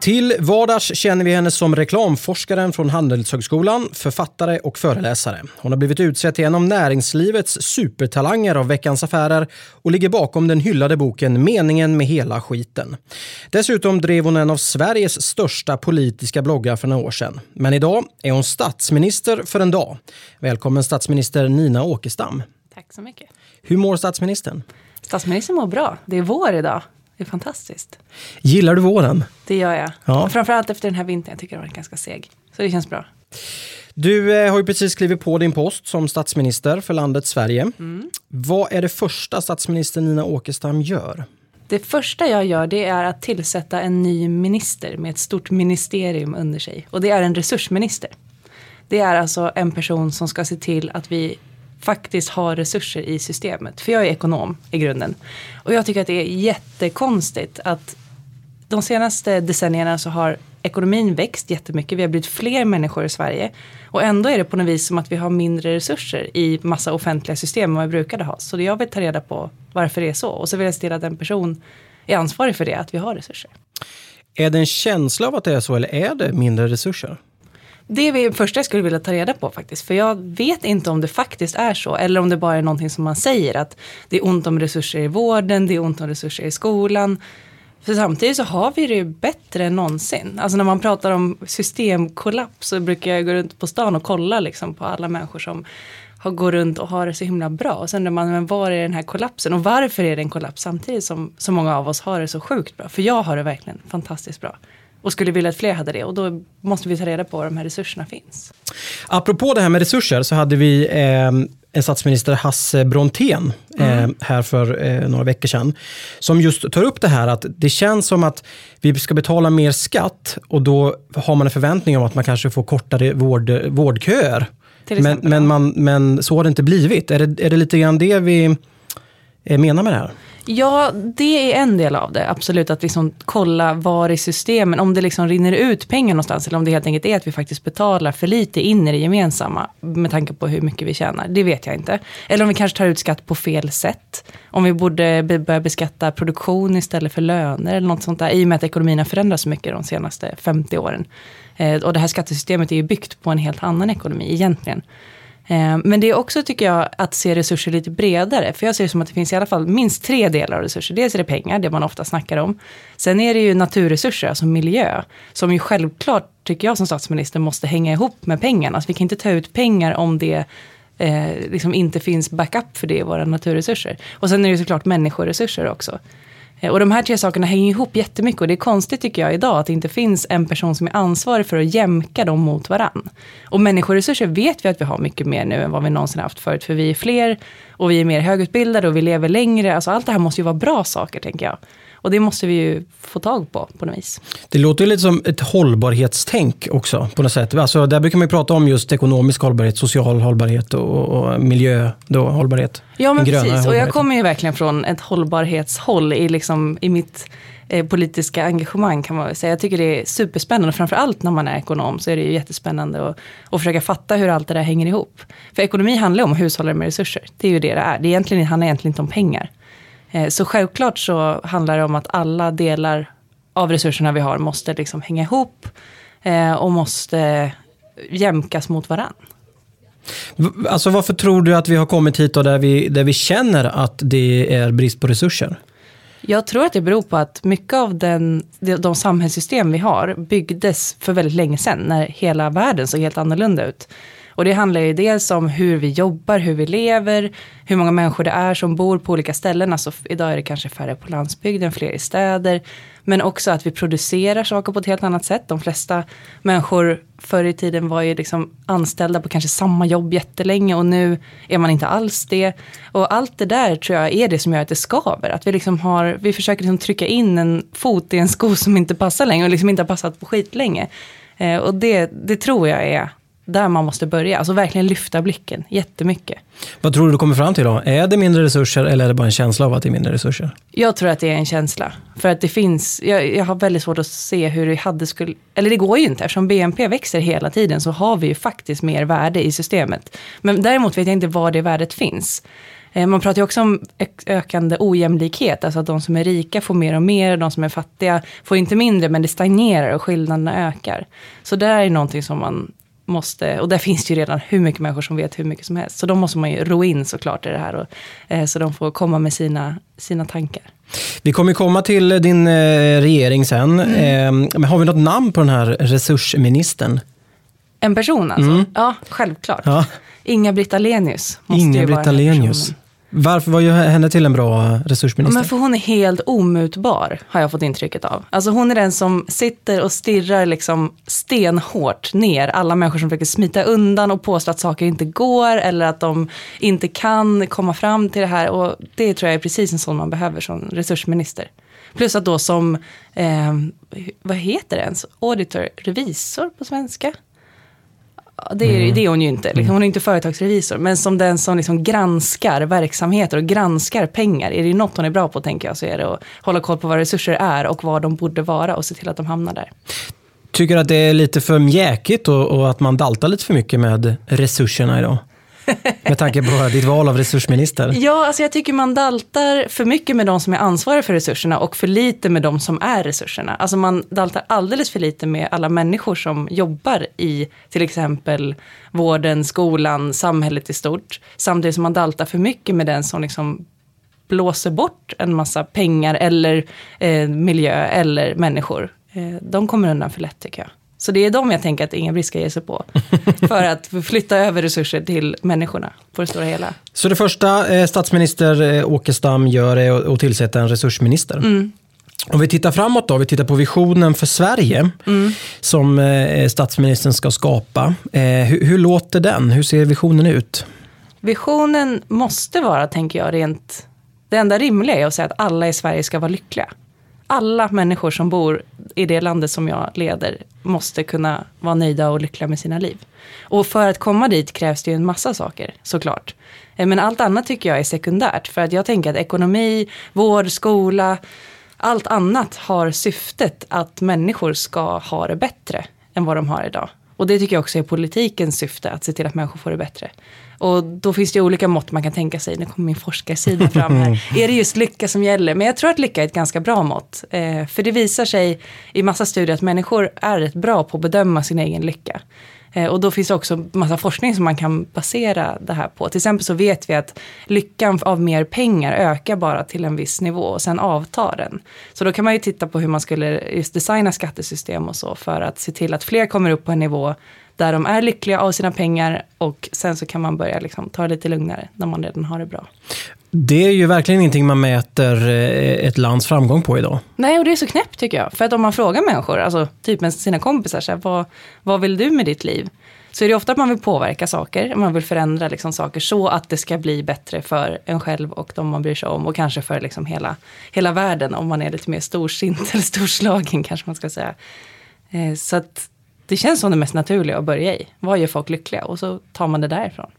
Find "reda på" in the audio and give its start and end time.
69.00-69.50, 79.12-79.50, 107.06-107.36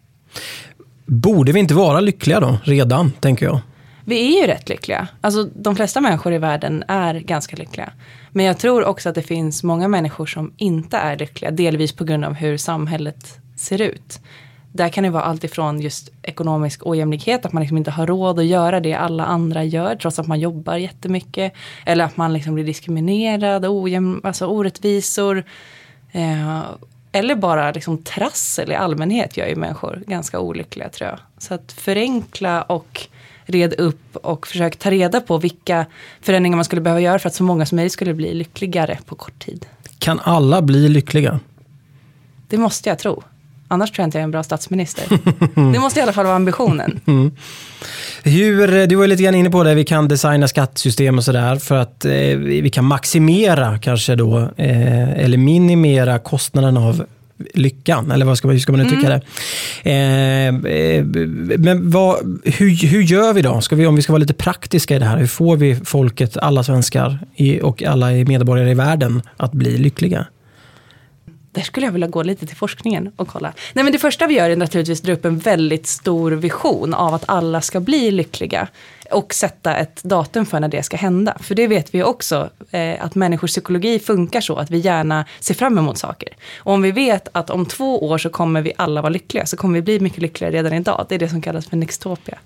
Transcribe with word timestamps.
Borde 1.06 1.51
vi 1.51 1.60
inte 1.60 1.74
vara 1.74 2.00
lyckliga 2.00 2.39
då, 2.39 2.58
redan, 2.63 3.12
tänker 3.12 3.46
jag? 3.46 3.60
Vi 4.06 4.36
är 4.38 4.41
ju 4.41 4.48
rätt 4.48 4.70
lyckliga. 4.70 5.08
Alltså 5.22 5.44
de 5.44 5.75
flesta 5.75 6.01
människor 6.01 6.34
i 6.34 6.38
världen 6.38 6.84
är 6.88 7.13
ganska 7.13 7.56
lyckliga. 7.56 7.94
Men 8.32 8.46
jag 8.46 8.58
tror 8.58 8.86
också 8.86 9.10
att 9.10 9.15
det 9.15 9.22
finns 9.22 9.63
många 9.63 9.88
människor 9.88 10.25
som 10.25 10.53
inte 10.58 10.98
är 10.98 11.18
lyckliga, 11.18 11.51
delvis 11.51 11.91
på 11.91 12.03
grund 12.03 12.25
av 12.25 12.34
hur 12.34 12.58
samhället 12.58 13.39
ser 13.56 13.82
ut. 13.82 14.20
Där 14.74 14.89
kan 14.89 15.03
det 15.03 15.10
vara 15.10 15.24
allt 15.24 15.44
ifrån 15.44 15.82
just 15.82 16.10
ekonomisk 16.24 16.88
ojämlikhet, 16.88 17.46
att 17.46 17.53
man 17.53 17.62
liksom 17.62 17.77
inte 17.77 17.91
har 17.91 18.08
råd 18.08 18.39
att 18.39 18.46
göra 18.46 18.80
det 18.80 18.94
alla 18.94 19.25
andra 19.25 19.63
gör, 19.63 19.96
trots 19.96 20.20
att 20.20 20.27
man 20.27 20.39
jobbar 20.39 20.75
jättemycket. 20.75 21.53
Eller 21.86 22.06
att 22.06 22.18
man 22.18 22.34
liksom 22.34 22.53
blir 22.53 22.65
diskriminerad, 22.65 23.65
ojäm, 23.65 24.22
alltså 24.24 24.46
orättvisor. 24.46 25.44
Eh, 26.12 26.62
eller 27.12 27.36
bara 27.36 27.72
liksom 27.72 28.03
trassel 28.03 28.72
i 28.72 28.75
allmänhet 28.75 29.38
gör 29.38 29.48
ju 29.48 29.56
människor 29.56 30.03
ganska 30.08 30.39
olyckliga 30.39 30.89
tror 30.89 31.10
jag. 31.10 31.20
Så 31.38 31.53
att 31.53 31.72
förenkla 31.72 32.62
och 32.62 33.08
red 33.46 33.74
upp 33.74 34.15
och 34.15 34.48
försök 34.48 34.77
ta 34.77 34.91
reda 34.91 35.22
på 35.22 35.38
vilka 35.38 35.86
förändringar 36.22 36.56
man 36.56 36.65
skulle 36.65 36.82
behöva 36.82 37.01
göra 37.01 37.20
för 37.20 37.27
att 37.27 37.36
så 37.36 37.44
många 37.44 37.65
som 37.65 37.75
möjligt 37.75 37.94
skulle 37.94 38.13
bli 38.13 38.34
lyckligare 38.34 39.00
på 39.06 39.15
kort 39.15 39.39
tid. 39.39 39.65
Kan 40.00 40.20
alla 40.20 40.62
bli 40.62 40.89
lyckliga? 40.89 41.39
Det 42.48 42.58
måste 42.58 42.89
jag 42.89 43.00
tro. 43.00 43.24
Annars 43.72 43.92
tror 43.92 44.04
jag 44.04 44.08
inte 44.08 44.18
jag 44.18 44.22
är 44.22 44.24
en 44.24 44.32
bra 44.32 44.44
statsminister. 44.44 45.06
det 45.74 45.80
måste 45.80 46.00
i 46.00 46.04
alla 46.04 46.13
fall 46.13 46.25
vara 46.25 46.36
ambitionen. 46.36 47.00
Mm. 47.12 47.32
Hur, 48.24 48.88
du 48.88 48.96
var 48.96 49.08
lite 49.08 49.24
grann 49.24 49.36
inne 49.36 49.50
på 49.50 49.63
det, 49.63 49.75
vi 49.75 49.84
kan 49.84 50.08
designa 50.08 50.48
skattesystem 50.48 51.18
och 51.18 51.24
sådär 51.24 51.56
för 51.56 51.75
att 51.75 52.06
eh, 52.06 52.12
vi 52.38 52.70
kan 52.70 52.86
maximera 52.86 53.78
kanske 53.78 54.16
då, 54.16 54.38
eh, 54.58 55.12
eller 55.12 55.38
minimera 55.38 56.20
kostnaden 56.20 56.78
av 56.78 57.06
lyckan, 57.54 58.12
eller 58.12 58.25
vad 58.25 58.38
ska, 58.38 58.48
hur 58.48 58.60
ska 58.60 58.72
man 58.72 58.82
uttrycka 58.82 59.08
mm. 59.08 59.22
det? 59.84 59.92
Eh, 59.92 60.74
eh, 60.74 61.06
men 61.58 61.90
vad, 61.90 62.42
hur, 62.44 62.88
hur 62.88 63.01
gör 63.01 63.34
vi 63.34 63.42
då? 63.42 63.62
Ska 63.62 63.75
vi, 63.75 63.86
om 63.86 63.96
vi 63.96 64.01
ska 64.01 64.13
vara 64.13 64.20
lite 64.20 64.34
praktiska 64.34 64.96
i 64.96 65.00
det 65.00 65.06
här, 65.06 65.18
hur 65.18 65.28
får 65.28 65.58
vi 65.58 65.75
folket, 65.75 66.38
alla 66.38 66.63
svenskar 66.63 67.20
i, 67.36 67.62
och 67.62 67.84
alla 67.84 68.10
medborgare 68.10 68.72
i 68.72 68.75
världen 68.75 69.22
att 69.38 69.51
bli 69.51 69.78
lyckliga? 69.78 70.25
Där 71.51 71.62
skulle 71.62 71.86
jag 71.86 71.91
vilja 71.93 72.08
gå 72.08 72.24
lite 72.24 72.46
till 72.46 72.58
forskningen 72.58 73.12
och 73.15 73.27
kolla. 73.27 73.53
Nej 73.74 73.84
men 73.84 73.93
det 73.93 74.00
första 74.00 74.27
vi 74.27 74.34
gör 74.34 74.50
är 74.50 74.55
naturligtvis 74.55 75.00
att 75.00 75.05
dra 75.05 75.13
upp 75.13 75.25
en 75.25 75.38
väldigt 75.38 75.88
stor 75.88 76.31
vision 76.31 76.93
av 76.93 77.13
att 77.13 77.24
alla 77.25 77.62
ska 77.62 77.79
bli 77.79 78.12
lyckliga. 78.12 78.67
Och 79.12 79.34
sätta 79.34 79.75
ett 79.75 80.03
datum 80.03 80.46
för 80.46 80.60
när 80.60 80.67
det 80.67 80.84
ska 80.84 80.98
hända. 80.98 81.38
För 81.39 81.55
det 81.55 81.67
vet 81.67 81.96
vi 81.96 82.03
också, 82.03 82.50
eh, 82.72 83.05
att 83.05 83.15
människors 83.15 83.51
psykologi 83.51 84.00
funkar 84.00 84.41
så 84.41 84.55
att 84.55 84.72
vi 84.72 84.77
gärna 84.77 85.25
ser 85.39 85.53
fram 85.53 85.77
emot 85.77 85.98
saker. 85.98 86.29
Och 86.58 86.74
om 86.74 86.81
vi 86.81 86.91
vet 86.91 87.27
att 87.31 87.50
om 87.50 87.65
två 87.65 88.08
år 88.08 88.17
så 88.17 88.29
kommer 88.29 88.62
vi 88.62 88.74
alla 88.77 89.01
vara 89.01 89.10
lyckliga, 89.10 89.46
så 89.46 89.58
kommer 89.58 89.74
vi 89.74 89.81
bli 89.81 90.00
mycket 90.00 90.22
lyckligare 90.22 90.55
redan 90.55 90.74
idag. 90.74 91.05
Det 91.10 91.15
är 91.15 91.20
det 91.20 91.29
som 91.29 91.41
kallas 91.41 91.67
för 91.67 91.77
nextopia. 91.77 92.38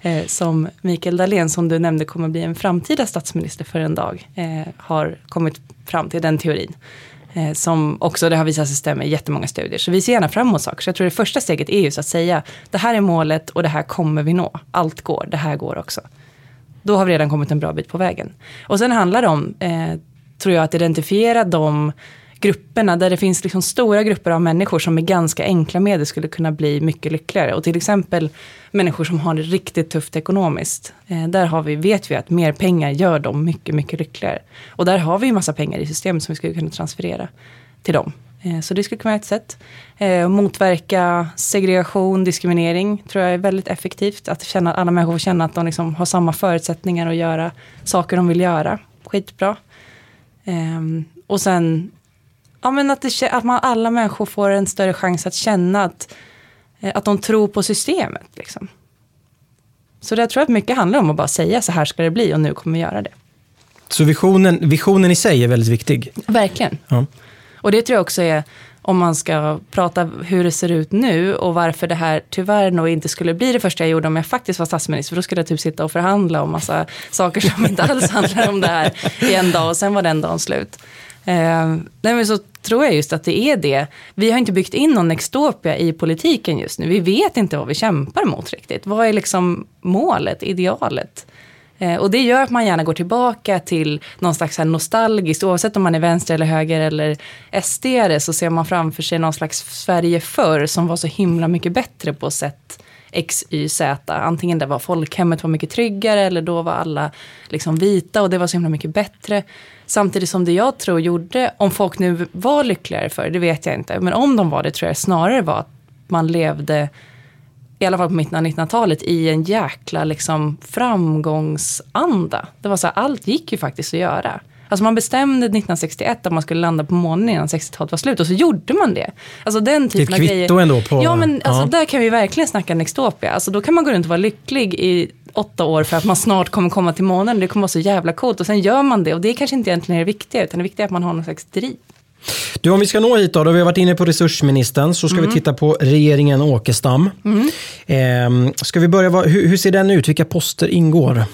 Eh, 0.00 0.26
som 0.26 0.68
Mikael 0.80 1.16
Dahlén, 1.16 1.50
som 1.50 1.68
du 1.68 1.78
nämnde, 1.78 2.04
kommer 2.04 2.28
bli 2.28 2.42
en 2.42 2.54
framtida 2.54 3.06
statsminister 3.06 3.64
för 3.64 3.80
en 3.80 3.94
dag, 3.94 4.28
eh, 4.34 4.72
har 4.76 5.18
kommit 5.28 5.60
fram 5.86 6.10
till 6.10 6.22
den 6.22 6.38
teorin. 6.38 6.74
Eh, 7.38 7.52
som 7.52 7.96
också 8.00 8.28
det 8.28 8.36
har 8.36 8.44
visat 8.44 8.66
sig 8.66 8.76
stämma 8.76 9.04
i 9.04 9.08
jättemånga 9.08 9.46
studier. 9.46 9.78
Så 9.78 9.90
vi 9.90 10.00
ser 10.00 10.12
gärna 10.12 10.28
fram 10.28 10.48
emot 10.48 10.62
saker. 10.62 10.82
Så 10.82 10.88
jag 10.88 10.96
tror 10.96 11.04
det 11.04 11.10
första 11.10 11.40
steget 11.40 11.68
är 11.70 11.80
just 11.80 11.98
att 11.98 12.06
säga, 12.06 12.42
det 12.70 12.78
här 12.78 12.94
är 12.94 13.00
målet 13.00 13.50
och 13.50 13.62
det 13.62 13.68
här 13.68 13.82
kommer 13.82 14.22
vi 14.22 14.32
nå. 14.32 14.60
Allt 14.70 15.02
går, 15.02 15.28
det 15.30 15.36
här 15.36 15.56
går 15.56 15.78
också. 15.78 16.00
Då 16.82 16.96
har 16.96 17.04
vi 17.04 17.12
redan 17.12 17.30
kommit 17.30 17.50
en 17.50 17.60
bra 17.60 17.72
bit 17.72 17.88
på 17.88 17.98
vägen. 17.98 18.34
Och 18.62 18.78
sen 18.78 18.92
handlar 18.92 19.22
det 19.22 19.28
om, 19.28 19.54
eh, 19.58 19.94
tror 20.38 20.54
jag, 20.54 20.64
att 20.64 20.74
identifiera 20.74 21.44
de 21.44 21.92
grupperna 22.40 22.96
där 22.96 23.10
det 23.10 23.16
finns 23.16 23.44
liksom 23.44 23.62
stora 23.62 24.02
grupper 24.02 24.30
av 24.30 24.42
människor 24.42 24.78
som 24.78 24.94
med 24.94 25.06
ganska 25.06 25.44
enkla 25.44 25.80
medel 25.80 26.06
skulle 26.06 26.28
kunna 26.28 26.52
bli 26.52 26.80
mycket 26.80 27.12
lyckligare. 27.12 27.54
Och 27.54 27.64
till 27.64 27.76
exempel 27.76 28.30
människor 28.70 29.04
som 29.04 29.20
har 29.20 29.34
det 29.34 29.42
riktigt 29.42 29.90
tufft 29.90 30.16
ekonomiskt. 30.16 30.94
Eh, 31.06 31.28
där 31.28 31.46
har 31.46 31.62
vi, 31.62 31.76
vet 31.76 32.10
vi 32.10 32.14
att 32.14 32.30
mer 32.30 32.52
pengar 32.52 32.90
gör 32.90 33.18
dem 33.18 33.44
mycket, 33.44 33.74
mycket 33.74 33.98
lyckligare. 33.98 34.38
Och 34.68 34.84
där 34.84 34.98
har 34.98 35.18
vi 35.18 35.26
ju 35.26 35.32
massa 35.32 35.52
pengar 35.52 35.78
i 35.78 35.86
systemet 35.86 36.22
som 36.22 36.32
vi 36.32 36.36
skulle 36.36 36.54
kunna 36.54 36.70
transferera 36.70 37.28
till 37.82 37.94
dem. 37.94 38.12
Eh, 38.42 38.60
så 38.60 38.74
det 38.74 38.82
skulle 38.82 38.98
kunna 38.98 39.12
vara 39.12 39.20
ett 39.20 39.24
sätt. 39.24 39.58
Eh, 39.98 40.28
motverka 40.28 41.28
segregation, 41.36 42.24
diskriminering 42.24 43.02
tror 43.08 43.24
jag 43.24 43.34
är 43.34 43.38
väldigt 43.38 43.68
effektivt. 43.68 44.28
Att 44.28 44.44
känna, 44.44 44.74
alla 44.74 44.90
människor 44.90 45.12
får 45.12 45.18
känna 45.18 45.44
att 45.44 45.54
de 45.54 45.66
liksom 45.66 45.94
har 45.94 46.04
samma 46.04 46.32
förutsättningar 46.32 47.06
att 47.06 47.16
göra 47.16 47.50
saker 47.84 48.16
de 48.16 48.28
vill 48.28 48.40
göra. 48.40 48.78
Skitbra. 49.04 49.56
Eh, 50.44 50.80
och 51.26 51.40
sen 51.40 51.90
ja, 52.60 52.70
men 52.70 52.90
att, 52.90 53.00
det, 53.00 53.30
att 53.30 53.44
man, 53.44 53.60
alla 53.62 53.90
människor 53.90 54.26
får 54.26 54.50
en 54.50 54.66
större 54.66 54.92
chans 54.92 55.26
att 55.26 55.34
känna 55.34 55.84
att, 55.84 56.14
eh, 56.80 56.92
att 56.94 57.04
de 57.04 57.18
tror 57.18 57.48
på 57.48 57.62
systemet. 57.62 58.26
Liksom. 58.34 58.68
Så 60.00 60.14
det 60.14 60.22
jag 60.22 60.30
tror 60.30 60.42
att 60.42 60.48
mycket 60.48 60.76
handlar 60.76 60.98
om 60.98 61.10
att 61.10 61.16
bara 61.16 61.28
säga 61.28 61.62
så 61.62 61.72
här 61.72 61.84
ska 61.84 62.02
det 62.02 62.10
bli 62.10 62.34
och 62.34 62.40
nu 62.40 62.54
kommer 62.54 62.78
vi 62.78 62.82
göra 62.82 63.02
det. 63.02 63.10
Så 63.88 64.04
visionen, 64.04 64.68
visionen 64.68 65.10
i 65.10 65.16
sig 65.16 65.44
är 65.44 65.48
väldigt 65.48 65.68
viktig? 65.68 66.12
Verkligen. 66.26 66.78
Ja. 66.88 67.06
Och 67.56 67.72
det 67.72 67.82
tror 67.82 67.94
jag 67.94 68.00
också 68.00 68.22
är, 68.22 68.42
om 68.82 68.98
man 68.98 69.14
ska 69.14 69.60
prata 69.70 70.10
hur 70.24 70.44
det 70.44 70.52
ser 70.52 70.70
ut 70.70 70.92
nu 70.92 71.34
och 71.34 71.54
varför 71.54 71.86
det 71.86 71.94
här 71.94 72.22
tyvärr 72.30 72.70
nog 72.70 72.88
inte 72.88 73.08
skulle 73.08 73.34
bli 73.34 73.52
det 73.52 73.60
första 73.60 73.84
jag 73.84 73.90
gjorde 73.90 74.08
om 74.08 74.16
jag 74.16 74.26
faktiskt 74.26 74.58
var 74.58 74.66
statsminister. 74.66 75.10
För 75.10 75.16
då 75.16 75.22
skulle 75.22 75.40
jag 75.40 75.46
typ 75.46 75.60
sitta 75.60 75.84
och 75.84 75.92
förhandla 75.92 76.42
om 76.42 76.50
massa 76.50 76.86
saker 77.10 77.40
som 77.40 77.66
inte 77.66 77.82
alls 77.82 78.10
handlar 78.10 78.48
om 78.48 78.60
det 78.60 78.68
här 78.68 78.92
i 79.20 79.34
en 79.34 79.50
dag 79.52 79.68
och 79.68 79.76
sen 79.76 79.94
var 79.94 80.02
den 80.02 80.20
dagen 80.20 80.38
slut. 80.38 80.78
Eh, 81.28 81.76
nej 82.02 82.14
men 82.14 82.26
så 82.26 82.38
tror 82.62 82.84
jag 82.84 82.94
just 82.94 83.12
att 83.12 83.24
det 83.24 83.38
är 83.38 83.56
det. 83.56 83.86
Vi 84.14 84.30
har 84.30 84.38
inte 84.38 84.52
byggt 84.52 84.74
in 84.74 84.90
någon 84.90 85.10
extopia 85.10 85.76
i 85.76 85.92
politiken 85.92 86.58
just 86.58 86.78
nu. 86.78 86.88
Vi 86.88 87.00
vet 87.00 87.36
inte 87.36 87.58
vad 87.58 87.66
vi 87.66 87.74
kämpar 87.74 88.24
mot 88.24 88.50
riktigt. 88.50 88.86
Vad 88.86 89.06
är 89.06 89.12
liksom 89.12 89.66
målet, 89.80 90.42
idealet? 90.42 91.26
Eh, 91.78 91.96
och 91.96 92.10
det 92.10 92.18
gör 92.18 92.42
att 92.42 92.50
man 92.50 92.66
gärna 92.66 92.84
går 92.84 92.94
tillbaka 92.94 93.58
till 93.58 94.00
någon 94.18 94.34
slags 94.34 94.58
här 94.58 94.64
nostalgiskt, 94.64 95.44
oavsett 95.44 95.76
om 95.76 95.82
man 95.82 95.94
är 95.94 96.00
vänster 96.00 96.34
eller 96.34 96.46
höger 96.46 96.80
eller 96.80 97.16
sd 97.62 97.86
så 98.20 98.32
ser 98.32 98.50
man 98.50 98.66
framför 98.66 99.02
sig 99.02 99.18
någon 99.18 99.32
slags 99.32 99.82
Sverige 99.84 100.20
förr 100.20 100.66
som 100.66 100.86
var 100.86 100.96
så 100.96 101.06
himla 101.06 101.48
mycket 101.48 101.72
bättre 101.72 102.12
på 102.12 102.30
sätt 102.30 102.82
X, 103.12 103.44
Y, 103.50 103.68
Z. 103.68 104.14
Antingen 104.14 104.58
det 104.58 104.66
var 104.66 104.78
folkhemmet 104.78 105.42
var 105.42 105.50
mycket 105.50 105.70
tryggare 105.70 106.20
eller 106.20 106.42
då 106.42 106.62
var 106.62 106.72
alla 106.72 107.10
liksom 107.48 107.76
vita 107.76 108.22
och 108.22 108.30
det 108.30 108.38
var 108.38 108.46
så 108.46 108.56
himla 108.56 108.68
mycket 108.68 108.90
bättre. 108.90 109.42
Samtidigt 109.86 110.28
som 110.28 110.44
det 110.44 110.52
jag 110.52 110.78
tror 110.78 111.00
gjorde, 111.00 111.54
om 111.56 111.70
folk 111.70 111.98
nu 111.98 112.26
var 112.32 112.64
lyckligare 112.64 113.08
för 113.08 113.30
det 113.30 113.38
vet 113.38 113.66
jag 113.66 113.74
inte, 113.74 114.00
men 114.00 114.12
om 114.12 114.36
de 114.36 114.50
var 114.50 114.62
det 114.62 114.70
tror 114.70 114.86
jag 114.86 114.96
snarare 114.96 115.42
var 115.42 115.58
att 115.58 115.70
man 116.08 116.26
levde 116.26 116.88
i 117.78 117.86
alla 117.86 117.98
fall 117.98 118.08
på 118.08 118.14
mitten 118.14 118.38
av 118.38 118.44
1900-talet, 118.44 119.02
i 119.02 119.28
en 119.28 119.42
jäkla 119.42 120.04
liksom, 120.04 120.56
framgångsanda. 120.60 122.48
Det 122.60 122.68
var 122.68 122.76
så 122.76 122.86
här, 122.86 122.94
allt 122.94 123.26
gick 123.26 123.52
ju 123.52 123.58
faktiskt 123.58 123.94
att 123.94 124.00
göra. 124.00 124.40
Alltså 124.68 124.84
man 124.84 124.94
bestämde 124.94 125.46
1961 125.46 126.26
att 126.26 126.32
man 126.32 126.42
skulle 126.42 126.60
landa 126.60 126.84
på 126.84 126.94
månen 126.94 127.28
innan 127.28 127.46
60-talet 127.46 127.92
var 127.92 127.96
slut 127.96 128.20
och 128.20 128.26
så 128.26 128.32
gjorde 128.32 128.74
man 128.74 128.94
det. 128.94 129.10
Alltså 129.44 129.60
den 129.60 129.88
typen 129.88 130.14
av 130.14 130.20
grejer. 130.20 130.34
Det 130.34 130.40
är 130.40 130.44
ett 130.44 130.48
kvitto 130.48 130.58
ändå 130.58 130.80
på... 130.80 131.04
Ja 131.04 131.16
men 131.16 131.42
alltså, 131.44 131.62
ja. 131.62 131.66
där 131.66 131.84
kan 131.84 132.00
vi 132.00 132.10
verkligen 132.10 132.48
snacka 132.48 132.74
Nextopia. 132.74 133.30
Alltså 133.30 133.50
då 133.50 133.60
kan 133.60 133.74
man 133.74 133.84
gå 133.84 133.90
runt 133.90 134.06
och 134.06 134.10
vara 134.10 134.16
lycklig 134.16 134.74
i 134.74 135.10
åtta 135.32 135.64
år 135.64 135.84
för 135.84 135.96
att 135.96 136.04
man 136.04 136.16
snart 136.16 136.48
kommer 136.48 136.70
komma 136.70 136.92
till 136.92 137.04
månen. 137.04 137.40
Det 137.40 137.46
kommer 137.46 137.62
vara 137.62 137.68
så 137.68 137.80
jävla 137.80 138.12
coolt 138.12 138.40
och 138.40 138.46
sen 138.46 138.60
gör 138.60 138.82
man 138.82 139.04
det 139.04 139.14
och 139.14 139.20
det 139.20 139.34
kanske 139.34 139.56
inte 139.56 139.70
egentligen 139.70 140.00
är 140.00 140.04
det 140.04 140.12
viktiga 140.12 140.44
utan 140.44 140.58
det 140.58 140.62
viktiga 140.62 140.84
är 140.84 140.86
att 140.86 140.92
man 140.92 141.02
har 141.02 141.12
någon 141.12 141.24
slags 141.24 141.44
driv. 141.44 141.76
Du, 142.60 142.70
om 142.70 142.80
vi 142.80 142.86
ska 142.86 143.00
nå 143.00 143.16
hit 143.16 143.32
då, 143.32 143.44
då 143.44 143.50
vi 143.50 143.58
har 143.58 143.64
varit 143.64 143.78
inne 143.78 143.94
på 143.94 144.04
resursministern, 144.04 144.94
så 144.94 145.08
ska 145.08 145.18
mm. 145.18 145.30
vi 145.30 145.34
titta 145.34 145.52
på 145.52 145.76
regeringen 145.80 146.42
Åkestam. 146.42 147.10
Mm. 147.24 147.50
Eh, 148.46 148.52
ska 148.56 148.80
vi 148.80 148.88
börja, 148.88 149.10
hur, 149.10 149.48
hur 149.48 149.56
ser 149.56 149.70
den 149.70 149.90
ut? 149.90 150.08
Vilka 150.08 150.24
poster 150.24 150.68
ingår? 150.68 151.24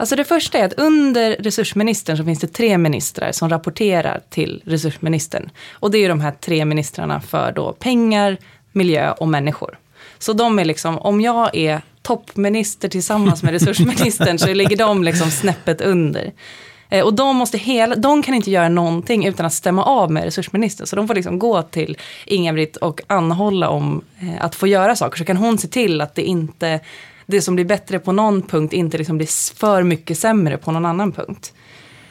Alltså 0.00 0.16
det 0.16 0.24
första 0.24 0.58
är 0.58 0.64
att 0.64 0.72
under 0.72 1.36
resursministern 1.38 2.16
så 2.16 2.24
finns 2.24 2.38
det 2.38 2.46
tre 2.46 2.78
ministrar 2.78 3.32
som 3.32 3.48
rapporterar 3.48 4.20
till 4.30 4.62
resursministern. 4.64 5.50
Och 5.72 5.90
det 5.90 5.98
är 5.98 6.08
de 6.08 6.20
här 6.20 6.30
tre 6.30 6.64
ministrarna 6.64 7.20
för 7.20 7.52
då 7.52 7.72
pengar, 7.72 8.36
miljö 8.72 9.12
och 9.12 9.28
människor. 9.28 9.78
Så 10.18 10.32
de 10.32 10.58
är 10.58 10.64
liksom, 10.64 10.98
om 10.98 11.20
jag 11.20 11.56
är 11.56 11.80
toppminister 12.02 12.88
tillsammans 12.88 13.42
med 13.42 13.52
resursministern 13.60 14.38
så 14.38 14.54
ligger 14.54 14.76
de 14.76 15.04
liksom 15.04 15.30
snäppet 15.30 15.80
under. 15.80 16.32
Eh, 16.90 17.04
och 17.04 17.14
de, 17.14 17.36
måste 17.36 17.58
hela, 17.58 17.94
de 17.94 18.22
kan 18.22 18.34
inte 18.34 18.50
göra 18.50 18.68
någonting 18.68 19.26
utan 19.26 19.46
att 19.46 19.52
stämma 19.52 19.84
av 19.84 20.10
med 20.10 20.24
resursministern. 20.24 20.86
Så 20.86 20.96
de 20.96 21.08
får 21.08 21.14
liksom 21.14 21.38
gå 21.38 21.62
till 21.62 21.96
Inga-Britt 22.26 22.76
och 22.76 23.00
anhålla 23.06 23.68
om 23.68 24.04
eh, 24.20 24.44
att 24.44 24.54
få 24.54 24.66
göra 24.66 24.96
saker. 24.96 25.18
Så 25.18 25.24
kan 25.24 25.36
hon 25.36 25.58
se 25.58 25.68
till 25.68 26.00
att 26.00 26.14
det 26.14 26.22
inte 26.22 26.80
det 27.28 27.42
som 27.42 27.54
blir 27.54 27.64
bättre 27.64 27.98
på 27.98 28.12
någon 28.12 28.42
punkt 28.42 28.72
inte 28.72 28.98
liksom 28.98 29.16
blir 29.16 29.54
för 29.56 29.82
mycket 29.82 30.18
sämre 30.18 30.56
på 30.58 30.72
någon 30.72 30.86
annan 30.86 31.12
punkt. 31.12 31.52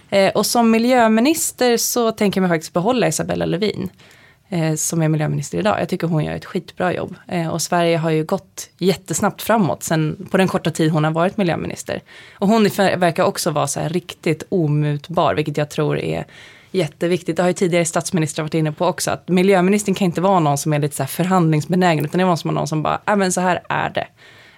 Eh, 0.09 0.31
och 0.33 0.45
som 0.45 0.71
miljöminister 0.71 1.77
så 1.77 2.11
tänker 2.11 2.41
jag 2.41 2.49
mig 2.49 2.57
faktiskt 2.57 2.73
behålla 2.73 3.07
Isabella 3.07 3.45
Lövin. 3.45 3.89
eh, 4.49 4.75
som 4.75 5.01
är 5.01 5.07
miljöminister 5.07 5.57
idag. 5.57 5.81
Jag 5.81 5.89
tycker 5.89 6.07
hon 6.07 6.25
gör 6.25 6.33
ett 6.33 6.45
skitbra 6.45 6.93
jobb. 6.93 7.15
Eh, 7.27 7.47
och 7.47 7.61
Sverige 7.61 7.97
har 7.97 8.09
ju 8.09 8.23
gått 8.23 8.69
jättesnabbt 8.77 9.41
framåt 9.41 9.83
sen, 9.83 10.27
på 10.31 10.37
den 10.37 10.47
korta 10.47 10.71
tid 10.71 10.91
hon 10.91 11.03
har 11.03 11.11
varit 11.11 11.37
miljöminister. 11.37 12.01
Och 12.33 12.47
hon 12.47 12.63
verkar 12.97 13.23
också 13.23 13.51
vara 13.51 13.67
så 13.67 13.79
här 13.79 13.89
riktigt 13.89 14.43
omutbar, 14.49 15.35
vilket 15.35 15.57
jag 15.57 15.69
tror 15.69 15.99
är 15.99 16.25
jätteviktigt. 16.71 17.37
Det 17.37 17.43
har 17.43 17.47
ju 17.47 17.53
tidigare 17.53 17.85
statsministrar 17.85 18.43
varit 18.43 18.53
inne 18.53 18.71
på 18.71 18.85
också, 18.85 19.11
att 19.11 19.27
miljöministern 19.27 19.95
kan 19.95 20.05
inte 20.05 20.21
vara 20.21 20.39
någon 20.39 20.57
som 20.57 20.73
är 20.73 20.79
lite 20.79 20.95
så 20.95 21.03
här 21.03 21.07
förhandlingsbenägen, 21.07 22.05
utan 22.05 22.19
det 22.19 22.25
måste 22.25 22.47
vara 22.47 22.55
någon 22.55 22.67
som 22.67 22.83
bara, 22.83 23.01
ja 23.05 23.15
men 23.15 23.31
så 23.31 23.41
här 23.41 23.61
är 23.69 23.89
det. 23.89 24.07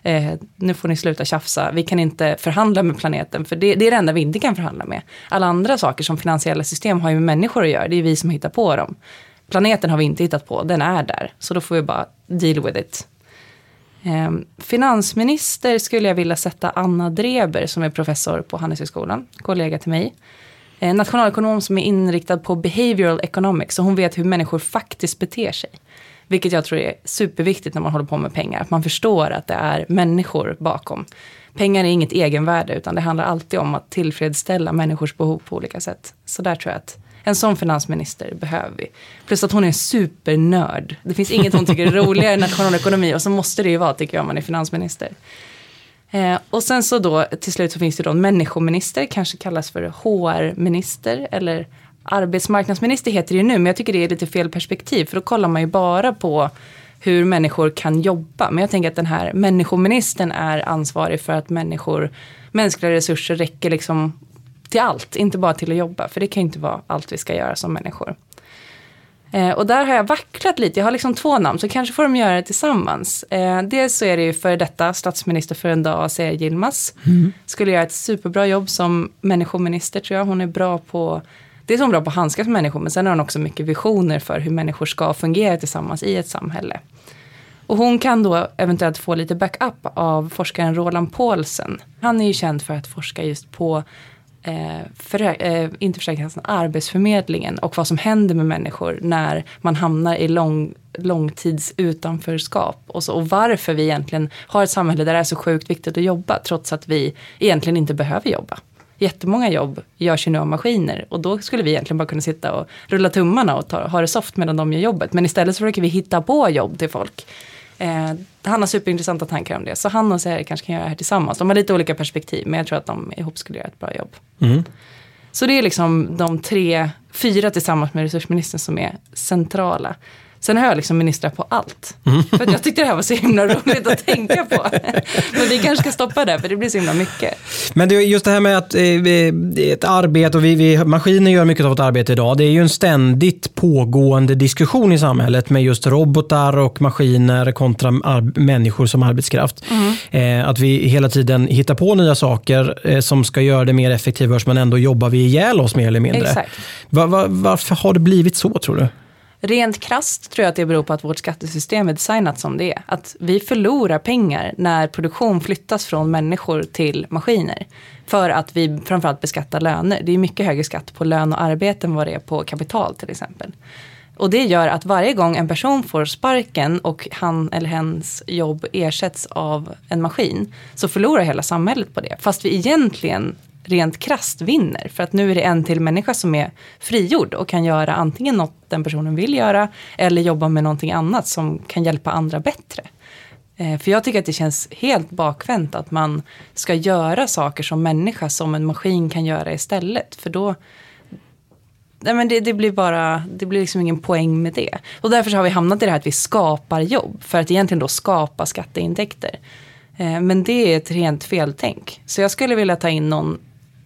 Eh, 0.04 0.34
nu 0.56 0.74
får 0.74 0.88
ni 0.88 0.96
sluta 0.96 1.26
tjafsa, 1.26 1.72
vi 1.72 1.84
kan 1.84 2.00
inte 2.00 2.36
förhandla 2.40 2.84
med 2.84 2.98
planeten, 2.98 3.46
för 3.46 3.56
det, 3.56 3.76
det, 3.76 3.88
är 3.88 3.92
det 3.92 3.98
enda 3.98 4.14
vi 4.14 4.22
inte 4.22 4.40
kan 4.40 4.56
förhandla 4.56 4.86
med. 4.86 5.02
Alla 5.30 5.46
andra 5.46 5.78
saker 5.78 6.04
som 6.04 6.18
finansiella 6.18 6.64
system 6.64 7.02
har 7.02 7.10
ju 7.10 7.16
med 7.16 7.24
människor 7.24 7.64
att 7.64 7.70
göra, 7.70 7.88
det 7.88 7.96
är 7.96 8.04
vi 8.04 8.16
som 8.16 8.30
hittar 8.30 8.50
på 8.50 8.76
dem. 8.76 8.96
Planeten 9.50 9.90
har 9.90 9.98
vi 9.98 10.04
inte 10.04 10.24
hittat 10.24 10.48
på, 10.48 10.64
den 10.64 10.82
är 10.82 11.04
där, 11.04 11.34
så 11.40 11.54
då 11.54 11.62
får 11.62 11.76
vi 11.76 11.82
bara 11.82 12.06
deal 12.28 12.64
with 12.64 12.80
it. 12.80 13.08
Eh, 14.04 14.32
finansminister 14.58 15.78
skulle 15.78 16.08
jag 16.08 16.16
vilja 16.16 16.36
sätta 16.36 16.70
Anna 16.70 17.10
Dreber 17.10 17.66
som 17.66 17.84
är 17.84 17.90
professor 17.90 18.42
på 18.42 18.58
Handelshögskolan, 18.58 19.28
kollega 19.38 19.80
till 19.80 19.90
mig. 19.90 20.14
Eh, 20.80 20.94
nationalekonom 20.94 21.62
som 21.62 21.78
är 21.78 21.84
inriktad 21.84 22.38
på 22.38 22.56
behavioral 22.56 23.20
economics, 23.24 23.76
så 23.76 23.82
hon 23.82 23.96
vet 23.96 24.18
hur 24.18 24.24
människor 24.24 24.60
faktiskt 24.60 25.20
beter 25.20 25.52
sig. 25.52 25.70
Vilket 26.30 26.52
jag 26.52 26.66
tror 26.66 26.80
är 26.80 26.94
superviktigt 27.06 27.76
när 27.76 27.82
man 27.82 27.92
håller 27.92 28.06
på 28.06 28.18
med 28.18 28.34
pengar. 28.34 28.62
Att 28.62 28.70
man 28.70 28.84
förstår 28.84 29.32
att 29.32 29.48
det 29.48 29.54
är 29.54 29.86
människor 29.90 30.58
bakom. 30.60 31.06
Pengar 31.54 31.84
är 31.84 31.88
inget 31.88 32.12
egenvärde 32.12 32.74
utan 32.74 32.96
det 32.96 33.02
handlar 33.02 33.24
alltid 33.24 33.60
om 33.60 33.76
att 33.76 33.90
tillfredsställa 33.90 34.74
människors 34.74 35.18
behov 35.18 35.42
på 35.46 35.56
olika 35.56 35.80
sätt. 35.80 36.14
Så 36.26 36.42
där 36.42 36.56
tror 36.56 36.72
jag 36.72 36.78
att 36.78 36.98
en 37.24 37.36
sån 37.36 37.56
finansminister 37.56 38.34
behöver 38.34 38.78
vi. 38.78 38.88
Plus 39.26 39.44
att 39.44 39.52
hon 39.52 39.64
är 39.64 39.72
supernörd. 39.72 40.96
Det 41.04 41.14
finns 41.14 41.32
inget 41.32 41.54
hon 41.54 41.66
tycker 41.66 41.88
är 41.88 41.92
roligare 41.92 42.34
än 42.34 42.40
nationalekonomi 42.40 43.16
och 43.16 43.22
så 43.22 43.30
måste 43.30 43.64
det 43.64 43.70
ju 43.70 43.78
vara 43.78 43.94
tycker 43.94 44.18
jag 44.18 44.22
om 44.22 44.28
man 44.28 44.38
är 44.38 44.42
finansminister. 44.42 45.10
Eh, 46.12 46.38
och 46.50 46.64
sen 46.64 46.84
så 46.84 47.00
då 47.00 47.24
till 47.24 47.54
slut 47.54 47.72
så 47.72 47.80
finns 47.80 47.98
det 47.98 48.04
då 48.04 48.10
en 48.10 48.22
människominister, 48.22 49.06
kanske 49.06 49.38
kallas 49.38 49.72
för 49.72 49.94
HR-minister 50.04 51.28
eller 51.32 51.68
arbetsmarknadsminister 52.12 53.12
heter 53.12 53.36
det 53.36 53.38
ju 53.38 53.44
nu, 53.44 53.54
men 53.54 53.66
jag 53.66 53.76
tycker 53.76 53.94
det 53.94 54.04
är 54.04 54.10
lite 54.10 54.28
fel 54.28 54.50
perspektiv, 54.50 55.06
för 55.06 55.16
då 55.16 55.22
kollar 55.22 55.50
man 55.50 55.62
ju 55.62 55.68
bara 55.68 56.14
på 56.14 56.50
hur 57.00 57.26
människor 57.26 57.70
kan 57.70 58.02
jobba. 58.02 58.52
Men 58.52 58.62
jag 58.62 58.70
tänker 58.70 58.90
att 58.90 58.96
den 58.96 59.06
här 59.06 59.34
människoministern 59.34 60.32
är 60.32 60.70
ansvarig 60.70 61.22
för 61.22 61.34
att 61.34 61.50
människor, 61.50 62.10
mänskliga 62.52 62.92
resurser 62.92 63.36
räcker 63.36 63.70
liksom 63.70 64.20
till 64.70 64.82
allt, 64.82 65.16
inte 65.16 65.38
bara 65.38 65.54
till 65.54 65.72
att 65.72 65.78
jobba, 65.78 66.08
för 66.08 66.20
det 66.20 66.28
kan 66.28 66.42
ju 66.42 66.46
inte 66.46 66.60
vara 66.60 66.82
allt 66.88 67.12
vi 67.12 67.18
ska 67.18 67.36
göra 67.36 67.56
som 67.56 67.74
människor. 67.74 68.16
Eh, 69.32 69.52
och 69.52 69.66
där 69.66 69.86
har 69.86 69.96
jag 69.96 70.08
vacklat 70.08 70.60
lite, 70.60 70.80
jag 70.80 70.86
har 70.86 70.92
liksom 70.92 71.14
två 71.14 71.40
namn, 71.40 71.60
så 71.60 71.70
kanske 71.70 71.94
får 71.94 72.04
de 72.04 72.16
göra 72.16 72.36
det 72.36 72.44
tillsammans. 72.44 73.24
Eh, 73.24 73.62
dels 73.62 73.96
så 73.98 74.06
är 74.06 74.18
det 74.18 74.24
ju 74.24 74.34
för 74.34 74.58
detta 74.58 74.94
statsminister 74.94 75.56
för 75.56 75.70
en 75.70 75.84
dag, 75.84 76.12
Sia 76.12 76.32
Yilmaz. 76.32 76.94
Mm. 77.06 77.34
Skulle 77.46 77.72
göra 77.72 77.84
ett 77.84 77.92
superbra 77.92 78.48
jobb 78.48 78.70
som 78.70 79.12
människominister 79.22 80.00
tror 80.00 80.18
jag, 80.18 80.26
hon 80.26 80.42
är 80.42 80.48
bra 80.48 80.78
på 80.78 81.22
det 81.70 81.76
är 81.76 81.80
hon 81.80 81.90
bra 81.90 82.02
på 82.02 82.10
att 82.10 82.16
handskas 82.16 82.48
med 82.48 82.54
människor, 82.54 82.80
men 82.80 82.92
sen 82.92 83.06
har 83.06 83.12
hon 83.14 83.20
också 83.20 83.40
mycket 83.40 83.66
visioner 83.66 84.20
för 84.20 84.40
hur 84.40 84.52
människor 84.52 84.86
ska 84.86 85.14
fungera 85.14 85.58
tillsammans 85.58 86.04
i 86.04 86.16
ett 86.16 86.28
samhälle. 86.28 86.80
Och 87.68 87.78
hon 87.78 88.00
kan 88.00 88.24
då 88.24 88.48
eventuellt 88.58 88.98
få 88.98 89.16
lite 89.16 89.36
backup 89.36 89.74
av 89.84 90.30
forskaren 90.30 90.76
Roland 90.76 91.14
Paulsen. 91.14 91.82
Han 92.02 92.22
är 92.22 92.28
ju 92.28 92.34
känd 92.34 92.62
för 92.62 92.74
att 92.74 92.88
forska 92.88 93.24
just 93.24 93.52
på 93.52 93.84
eh, 94.44 94.80
för, 94.96 95.44
eh, 95.46 95.70
inte 95.80 96.00
Försäkringskassan, 96.00 96.44
alltså 96.46 96.64
Arbetsförmedlingen 96.64 97.60
och 97.60 97.78
vad 97.78 97.88
som 97.88 97.98
händer 97.98 98.36
med 98.36 98.46
människor 98.46 99.00
när 99.02 99.46
man 99.62 99.76
hamnar 99.76 100.16
i 100.16 100.28
lång, 100.28 100.74
långtidsutanförskap 100.98 102.84
och, 102.88 103.04
så, 103.04 103.14
och 103.14 103.30
varför 103.30 103.74
vi 103.74 103.84
egentligen 103.84 104.30
har 104.34 104.64
ett 104.64 104.70
samhälle 104.70 105.04
där 105.04 105.14
det 105.14 105.20
är 105.20 105.24
så 105.24 105.36
sjukt 105.36 105.70
viktigt 105.70 105.98
att 105.98 106.04
jobba 106.04 106.40
trots 106.40 106.74
att 106.74 106.88
vi 106.88 107.14
egentligen 107.40 107.78
inte 107.78 107.94
behöver 107.94 108.30
jobba 108.30 108.60
jättemånga 109.00 109.50
jobb 109.50 109.82
görs 109.98 110.28
ju 110.28 110.32
nu 110.32 110.40
av 110.40 110.48
maskiner 110.48 111.06
och 111.10 111.20
då 111.20 111.40
skulle 111.40 111.64
vi 111.64 111.70
egentligen 111.70 111.98
bara 111.98 112.06
kunna 112.06 112.22
sitta 112.22 112.52
och 112.54 112.68
rulla 112.88 113.10
tummarna 113.10 113.56
och 113.56 113.68
ta, 113.68 113.88
ha 113.88 114.02
det 114.02 114.08
soft 114.08 114.38
medan 114.38 114.58
de 114.58 114.74
gör 114.74 114.80
jobbet. 114.80 115.14
Men 115.14 115.26
istället 115.26 115.56
så 115.56 115.60
försöker 115.60 115.82
vi 115.82 115.88
hitta 115.88 116.22
på 116.22 116.50
jobb 116.50 116.80
till 116.80 116.90
folk. 116.90 117.26
Eh, 117.78 118.14
han 118.44 118.62
har 118.62 118.68
superintressanta 118.68 119.26
tankar 119.26 119.56
om 119.56 119.66
det. 119.66 119.76
Så 119.76 119.90
han 119.90 120.12
och 120.12 120.22
Seri 120.22 120.44
kanske 120.44 120.66
kan 120.66 120.74
göra 120.76 120.84
det 120.84 120.90
här 120.90 120.96
tillsammans. 120.96 121.38
De 121.38 121.50
har 121.50 121.56
lite 121.56 121.74
olika 121.74 121.96
perspektiv 121.96 122.48
men 122.48 122.58
jag 122.58 122.68
tror 122.68 122.78
att 122.78 122.86
de 122.86 123.14
ihop 123.18 123.38
skulle 123.38 123.60
göra 123.60 123.68
ett 123.68 123.80
bra 123.80 123.96
jobb. 123.96 124.16
Mm. 124.42 124.64
Så 125.32 125.46
det 125.46 125.54
är 125.58 125.62
liksom 125.62 126.18
de 126.18 126.40
tre, 126.40 126.90
fyra 127.12 127.52
tillsammans 127.52 127.94
med 127.94 128.04
resursministern 128.04 128.60
som 128.60 128.78
är 128.78 128.98
centrala. 129.14 129.96
Sen 130.42 130.58
har 130.58 130.66
jag 130.66 130.76
liksom 130.76 130.98
ministrar 130.98 131.30
på 131.30 131.46
allt. 131.50 131.98
Mm. 132.06 132.24
För 132.24 132.52
jag 132.52 132.64
tyckte 132.64 132.82
det 132.82 132.88
här 132.88 132.96
var 132.96 133.02
så 133.02 133.14
himla 133.14 133.46
roligt 133.46 133.88
att 133.88 134.06
tänka 134.06 134.46
på. 134.46 134.66
Men 135.34 135.50
vi 135.50 135.60
kanske 135.60 135.84
ska 135.84 135.92
stoppa 135.92 136.26
det, 136.26 136.40
för 136.40 136.50
det 136.50 136.56
blir 136.58 136.70
så 136.70 136.78
himla 136.78 136.94
mycket. 136.94 137.34
Men 137.74 137.90
det, 137.90 137.96
just 137.96 138.26
det 138.26 138.32
här 138.32 138.40
med 138.40 138.58
att 138.58 138.76
eh, 138.76 139.72
ett 139.72 139.84
arbete, 139.84 140.38
och 140.38 140.46
vi, 140.46 140.56
vi, 140.56 140.86
maskiner 140.86 141.32
gör 141.32 141.46
mycket 141.46 141.64
av 141.64 141.70
vårt 141.70 141.80
arbete 141.80 142.12
idag. 142.12 142.38
Det 142.38 142.44
är 142.44 142.52
ju 142.52 142.62
en 142.62 142.70
ständigt 142.70 143.56
pågående 143.56 144.36
diskussion 144.36 144.92
i 144.92 145.00
samhället 145.00 145.50
med 145.50 145.64
just 145.64 145.88
robotar 145.88 146.58
och 146.58 146.82
maskiner 146.82 147.52
kontra 147.52 147.92
människor 148.36 148.86
som 148.86 149.04
arbetskraft. 149.04 149.64
Mm. 149.70 150.42
Eh, 150.42 150.50
att 150.50 150.60
vi 150.60 150.88
hela 150.88 151.10
tiden 151.10 151.48
hittar 151.48 151.76
på 151.76 151.96
nya 151.96 152.16
saker 152.16 152.80
eh, 152.84 153.00
som 153.00 153.24
ska 153.24 153.42
göra 153.42 153.66
det 153.66 153.74
mer 153.74 153.92
effektivt, 153.92 154.48
men 154.48 154.58
ändå 154.58 154.78
jobbar 154.78 155.10
vi 155.10 155.18
ihjäl 155.18 155.60
oss 155.60 155.76
mer 155.76 155.88
eller 155.88 156.00
mindre. 156.00 156.28
Exakt. 156.28 156.52
Var, 156.90 157.08
var, 157.08 157.26
varför 157.28 157.76
har 157.76 157.94
det 157.94 158.00
blivit 158.00 158.36
så 158.36 158.60
tror 158.60 158.76
du? 158.76 158.88
Rent 159.42 159.80
krast 159.80 160.32
tror 160.32 160.44
jag 160.44 160.50
att 160.50 160.56
det 160.56 160.66
beror 160.66 160.84
på 160.84 160.94
att 160.94 161.04
vårt 161.04 161.18
skattesystem 161.18 161.90
är 161.90 161.94
designat 161.94 162.40
som 162.40 162.58
det 162.58 162.74
är. 162.74 162.82
Att 162.86 163.16
vi 163.20 163.40
förlorar 163.40 164.00
pengar 164.00 164.54
när 164.58 164.88
produktion 164.88 165.42
flyttas 165.42 165.86
från 165.86 166.12
människor 166.12 166.64
till 166.64 167.06
maskiner. 167.10 167.68
För 168.06 168.30
att 168.30 168.56
vi 168.56 168.80
framförallt 168.86 169.22
beskattar 169.22 169.62
löner. 169.62 170.02
Det 170.04 170.12
är 170.12 170.18
mycket 170.18 170.46
högre 170.46 170.64
skatt 170.64 170.94
på 170.94 171.04
lön 171.04 171.34
och 171.34 171.42
arbete 171.42 171.88
än 171.88 171.96
vad 171.96 172.08
det 172.08 172.14
är 172.14 172.20
på 172.20 172.44
kapital 172.44 172.96
till 172.96 173.10
exempel. 173.10 173.52
Och 174.18 174.30
det 174.30 174.44
gör 174.44 174.68
att 174.68 174.86
varje 174.86 175.14
gång 175.14 175.38
en 175.38 175.48
person 175.48 175.84
får 175.84 176.06
sparken 176.06 176.80
och 176.80 177.08
han 177.12 177.50
eller 177.54 177.70
hens 177.70 178.24
jobb 178.28 178.66
ersätts 178.74 179.26
av 179.26 179.76
en 179.90 180.02
maskin 180.02 180.54
så 180.76 180.88
förlorar 180.88 181.24
hela 181.24 181.42
samhället 181.42 181.94
på 181.94 182.02
det. 182.02 182.16
Fast 182.20 182.46
vi 182.46 182.56
egentligen 182.56 183.36
rent 183.64 184.00
krast 184.00 184.42
vinner. 184.42 184.88
För 184.94 185.04
att 185.04 185.14
nu 185.14 185.32
är 185.32 185.36
det 185.36 185.42
en 185.42 185.64
till 185.64 185.80
människa 185.80 186.14
som 186.14 186.36
är 186.36 186.52
frigjord 186.80 187.34
och 187.34 187.48
kan 187.48 187.64
göra 187.64 187.94
antingen 187.94 188.36
något 188.36 188.54
den 188.68 188.84
personen 188.84 189.16
vill 189.16 189.34
göra 189.34 189.68
eller 189.98 190.22
jobba 190.22 190.50
med 190.50 190.64
någonting 190.64 190.92
annat 190.92 191.28
som 191.28 191.60
kan 191.60 191.84
hjälpa 191.84 192.12
andra 192.12 192.40
bättre. 192.40 192.84
Eh, 193.56 193.80
för 193.80 193.92
jag 193.92 194.04
tycker 194.04 194.20
att 194.20 194.26
det 194.26 194.34
känns 194.34 194.68
helt 194.72 195.10
bakvänt 195.10 195.76
att 195.76 195.92
man 195.92 196.22
ska 196.54 196.74
göra 196.74 197.28
saker 197.28 197.64
som 197.64 197.84
människa 197.84 198.30
som 198.30 198.56
en 198.56 198.66
maskin 198.66 199.10
kan 199.10 199.26
göra 199.26 199.54
istället. 199.54 200.16
För 200.16 200.30
då 200.30 200.56
Nej, 202.02 202.14
men 202.14 202.28
det, 202.28 202.40
det, 202.40 202.54
blir 202.54 202.72
bara, 202.72 203.24
det 203.34 203.46
blir 203.46 203.60
liksom 203.60 203.82
ingen 203.82 204.00
poäng 204.00 204.42
med 204.42 204.54
det. 204.54 204.78
Och 205.02 205.10
därför 205.10 205.32
har 205.32 205.44
vi 205.44 205.50
hamnat 205.50 205.84
i 205.84 205.86
det 205.86 205.92
här 205.92 206.00
att 206.00 206.08
vi 206.08 206.12
skapar 206.12 206.80
jobb. 206.80 207.24
För 207.24 207.40
att 207.40 207.52
egentligen 207.52 207.80
då 207.80 207.88
skapa 207.88 208.46
skatteintäkter. 208.46 209.40
Eh, 209.98 210.22
men 210.22 210.44
det 210.44 210.74
är 210.74 210.78
ett 210.78 210.92
rent 210.92 211.24
feltänk. 211.24 212.02
Så 212.06 212.22
jag 212.22 212.32
skulle 212.32 212.56
vilja 212.56 212.76
ta 212.76 212.90
in 212.90 213.10
någon 213.10 213.40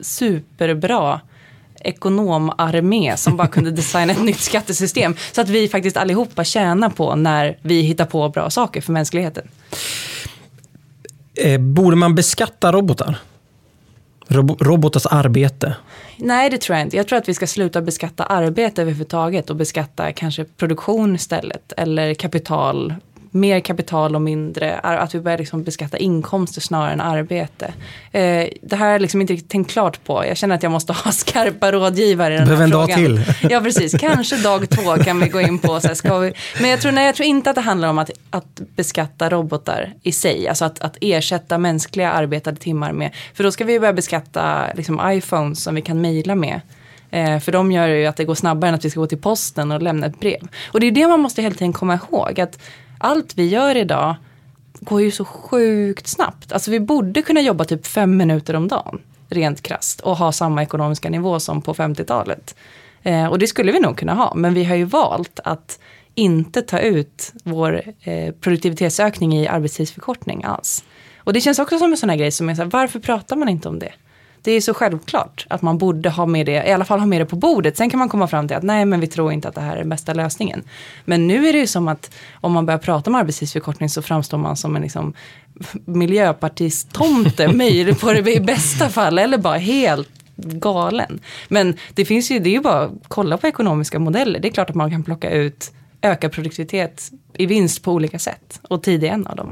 superbra 0.03 1.21
ekonomarmé 1.83 3.17
som 3.17 3.37
bara 3.37 3.47
kunde 3.47 3.71
designa 3.71 4.13
ett 4.13 4.23
nytt 4.23 4.39
skattesystem. 4.39 5.15
Så 5.31 5.41
att 5.41 5.49
vi 5.49 5.67
faktiskt 5.67 5.97
allihopa 5.97 6.43
tjänar 6.43 6.89
på 6.89 7.15
när 7.15 7.57
vi 7.61 7.81
hittar 7.81 8.05
på 8.05 8.29
bra 8.29 8.49
saker 8.49 8.81
för 8.81 8.93
mänskligheten. 8.93 9.47
Eh, 11.35 11.59
borde 11.59 11.95
man 11.95 12.15
beskatta 12.15 12.71
robotar? 12.71 13.17
Rob 14.27 14.61
robotars 14.61 15.05
arbete? 15.05 15.75
Nej, 16.17 16.49
det 16.49 16.57
tror 16.57 16.77
jag 16.77 16.87
inte. 16.87 16.97
Jag 16.97 17.07
tror 17.07 17.17
att 17.17 17.29
vi 17.29 17.33
ska 17.33 17.47
sluta 17.47 17.81
beskatta 17.81 18.23
arbete 18.23 18.81
överhuvudtaget 18.81 19.49
och 19.49 19.55
beskatta 19.55 20.11
kanske 20.11 20.43
produktion 20.43 21.15
istället. 21.15 21.73
Eller 21.77 22.13
kapital 22.13 22.93
mer 23.33 23.59
kapital 23.59 24.15
och 24.15 24.21
mindre, 24.21 24.79
att 24.79 25.15
vi 25.15 25.19
börjar 25.19 25.37
liksom 25.37 25.63
beskatta 25.63 25.97
inkomster 25.97 26.61
snarare 26.61 26.93
än 26.93 27.01
arbete. 27.01 27.73
Eh, 28.11 28.47
det 28.61 28.75
här 28.75 28.85
har 28.85 28.91
jag 28.91 29.01
liksom 29.01 29.21
inte 29.21 29.33
riktigt 29.33 29.49
tänkt 29.49 29.71
klart 29.71 30.03
på. 30.03 30.25
Jag 30.25 30.37
känner 30.37 30.55
att 30.55 30.63
jag 30.63 30.71
måste 30.71 30.93
ha 31.03 31.11
skarpa 31.11 31.71
rådgivare 31.71 32.33
i 32.33 32.37
den 32.37 32.47
här 32.47 32.55
Behöver 32.55 32.63
en 32.63 32.71
frågan. 32.71 33.13
dag 33.13 33.27
till. 33.39 33.49
Ja, 33.51 33.61
precis. 33.61 33.95
Kanske 33.99 34.37
dag 34.37 34.69
två 34.69 34.97
kan 34.97 35.19
vi 35.19 35.29
gå 35.29 35.41
in 35.41 35.59
på. 35.59 35.79
Så 35.79 35.87
här, 35.87 35.95
ska 35.95 36.17
vi... 36.17 36.33
Men 36.61 36.69
jag 36.69 36.81
tror, 36.81 36.91
nej, 36.91 37.05
jag 37.05 37.15
tror 37.15 37.27
inte 37.27 37.49
att 37.49 37.55
det 37.55 37.61
handlar 37.61 37.89
om 37.89 37.99
att, 37.99 38.11
att 38.29 38.61
beskatta 38.75 39.29
robotar 39.29 39.93
i 40.03 40.11
sig. 40.11 40.47
Alltså 40.47 40.65
att, 40.65 40.81
att 40.81 40.97
ersätta 41.01 41.57
mänskliga 41.57 42.11
arbetade 42.11 42.57
timmar 42.57 42.91
med. 42.91 43.11
För 43.33 43.43
då 43.43 43.51
ska 43.51 43.63
vi 43.63 43.79
börja 43.79 43.93
beskatta 43.93 44.65
liksom, 44.75 45.01
iPhones 45.05 45.63
som 45.63 45.75
vi 45.75 45.81
kan 45.81 46.01
mejla 46.01 46.35
med. 46.35 46.61
Eh, 47.13 47.39
för 47.39 47.51
de 47.51 47.71
gör 47.71 47.87
ju 47.87 48.05
att 48.05 48.17
det 48.17 48.25
går 48.25 48.35
snabbare 48.35 48.69
än 48.69 48.75
att 48.75 48.85
vi 48.85 48.89
ska 48.89 48.99
gå 48.99 49.07
till 49.07 49.21
posten 49.21 49.71
och 49.71 49.81
lämna 49.81 50.07
ett 50.07 50.19
brev. 50.19 50.47
Och 50.71 50.79
det 50.79 50.87
är 50.87 50.91
det 50.91 51.07
man 51.07 51.19
måste 51.19 51.41
hela 51.41 51.55
tiden 51.55 51.73
komma 51.73 51.93
ihåg. 51.93 52.39
Att 52.39 52.59
allt 53.03 53.37
vi 53.37 53.47
gör 53.47 53.75
idag 53.75 54.15
går 54.79 55.01
ju 55.01 55.11
så 55.11 55.25
sjukt 55.25 56.07
snabbt. 56.07 56.51
Alltså 56.51 56.71
vi 56.71 56.79
borde 56.79 57.21
kunna 57.21 57.41
jobba 57.41 57.65
typ 57.65 57.85
fem 57.85 58.17
minuter 58.17 58.55
om 58.55 58.67
dagen, 58.67 59.01
rent 59.29 59.61
krast 59.61 60.01
och 60.01 60.17
ha 60.17 60.31
samma 60.31 60.63
ekonomiska 60.63 61.09
nivå 61.09 61.39
som 61.39 61.61
på 61.61 61.73
50-talet. 61.73 62.55
Eh, 63.03 63.25
och 63.25 63.39
det 63.39 63.47
skulle 63.47 63.71
vi 63.71 63.79
nog 63.79 63.97
kunna 63.97 64.13
ha, 64.13 64.33
men 64.35 64.53
vi 64.53 64.63
har 64.63 64.75
ju 64.75 64.83
valt 64.83 65.39
att 65.43 65.79
inte 66.15 66.61
ta 66.61 66.79
ut 66.79 67.33
vår 67.43 67.81
eh, 68.01 68.33
produktivitetsökning 68.33 69.35
i 69.35 69.47
arbetstidsförkortning 69.47 70.43
alls. 70.43 70.83
Och 71.17 71.33
det 71.33 71.41
känns 71.41 71.59
också 71.59 71.79
som 71.79 71.91
en 71.91 71.97
sån 71.97 72.09
här 72.09 72.17
grej 72.17 72.31
som 72.31 72.49
är 72.49 72.55
så 72.55 72.61
här, 72.61 72.69
varför 72.69 72.99
pratar 72.99 73.35
man 73.35 73.49
inte 73.49 73.69
om 73.69 73.79
det? 73.79 73.93
Det 74.43 74.51
är 74.51 74.61
så 74.61 74.73
självklart 74.73 75.45
att 75.49 75.61
man 75.61 75.77
borde 75.77 76.09
ha 76.09 76.25
med 76.25 76.45
det, 76.45 76.67
i 76.67 76.71
alla 76.71 76.85
fall 76.85 76.99
ha 76.99 77.05
med 77.05 77.21
det 77.21 77.25
på 77.25 77.35
bordet. 77.35 77.77
Sen 77.77 77.89
kan 77.89 77.99
man 77.99 78.09
komma 78.09 78.27
fram 78.27 78.47
till 78.47 78.57
att 78.57 78.63
nej 78.63 78.85
men 78.85 78.99
vi 78.99 79.07
tror 79.07 79.31
inte 79.31 79.47
att 79.47 79.55
det 79.55 79.61
här 79.61 79.73
är 79.73 79.79
den 79.79 79.89
bästa 79.89 80.13
lösningen. 80.13 80.63
Men 81.05 81.27
nu 81.27 81.47
är 81.47 81.53
det 81.53 81.59
ju 81.59 81.67
som 81.67 81.87
att 81.87 82.11
om 82.41 82.51
man 82.51 82.65
börjar 82.65 82.77
prata 82.77 83.09
om 83.09 83.15
arbetstidsförkortning 83.15 83.89
så 83.89 84.01
framstår 84.01 84.37
man 84.37 84.57
som 84.57 84.75
en 84.75 84.81
liksom 84.81 85.13
miljöpartistomte, 85.85 87.47
möjligt 87.53 88.01
på 88.01 88.13
det 88.13 88.35
i 88.35 88.39
bästa 88.39 88.89
fall, 88.89 89.19
eller 89.19 89.37
bara 89.37 89.57
helt 89.57 90.09
galen. 90.35 91.19
Men 91.47 91.77
det 91.93 92.05
finns 92.05 92.31
ju, 92.31 92.39
det 92.39 92.49
är 92.49 92.53
ju 92.53 92.61
bara 92.61 92.81
att 92.81 92.91
kolla 93.07 93.37
på 93.37 93.47
ekonomiska 93.47 93.99
modeller. 93.99 94.39
Det 94.39 94.47
är 94.47 94.53
klart 94.53 94.69
att 94.69 94.75
man 94.75 94.91
kan 94.91 95.03
plocka 95.03 95.31
ut 95.31 95.71
ökad 96.01 96.31
produktivitet 96.31 97.11
i 97.33 97.45
vinst 97.45 97.83
på 97.83 97.91
olika 97.91 98.19
sätt. 98.19 98.59
Och 98.69 98.83
tid 98.83 99.03
är 99.03 99.07
en 99.07 99.27
av 99.27 99.35
dem. 99.35 99.51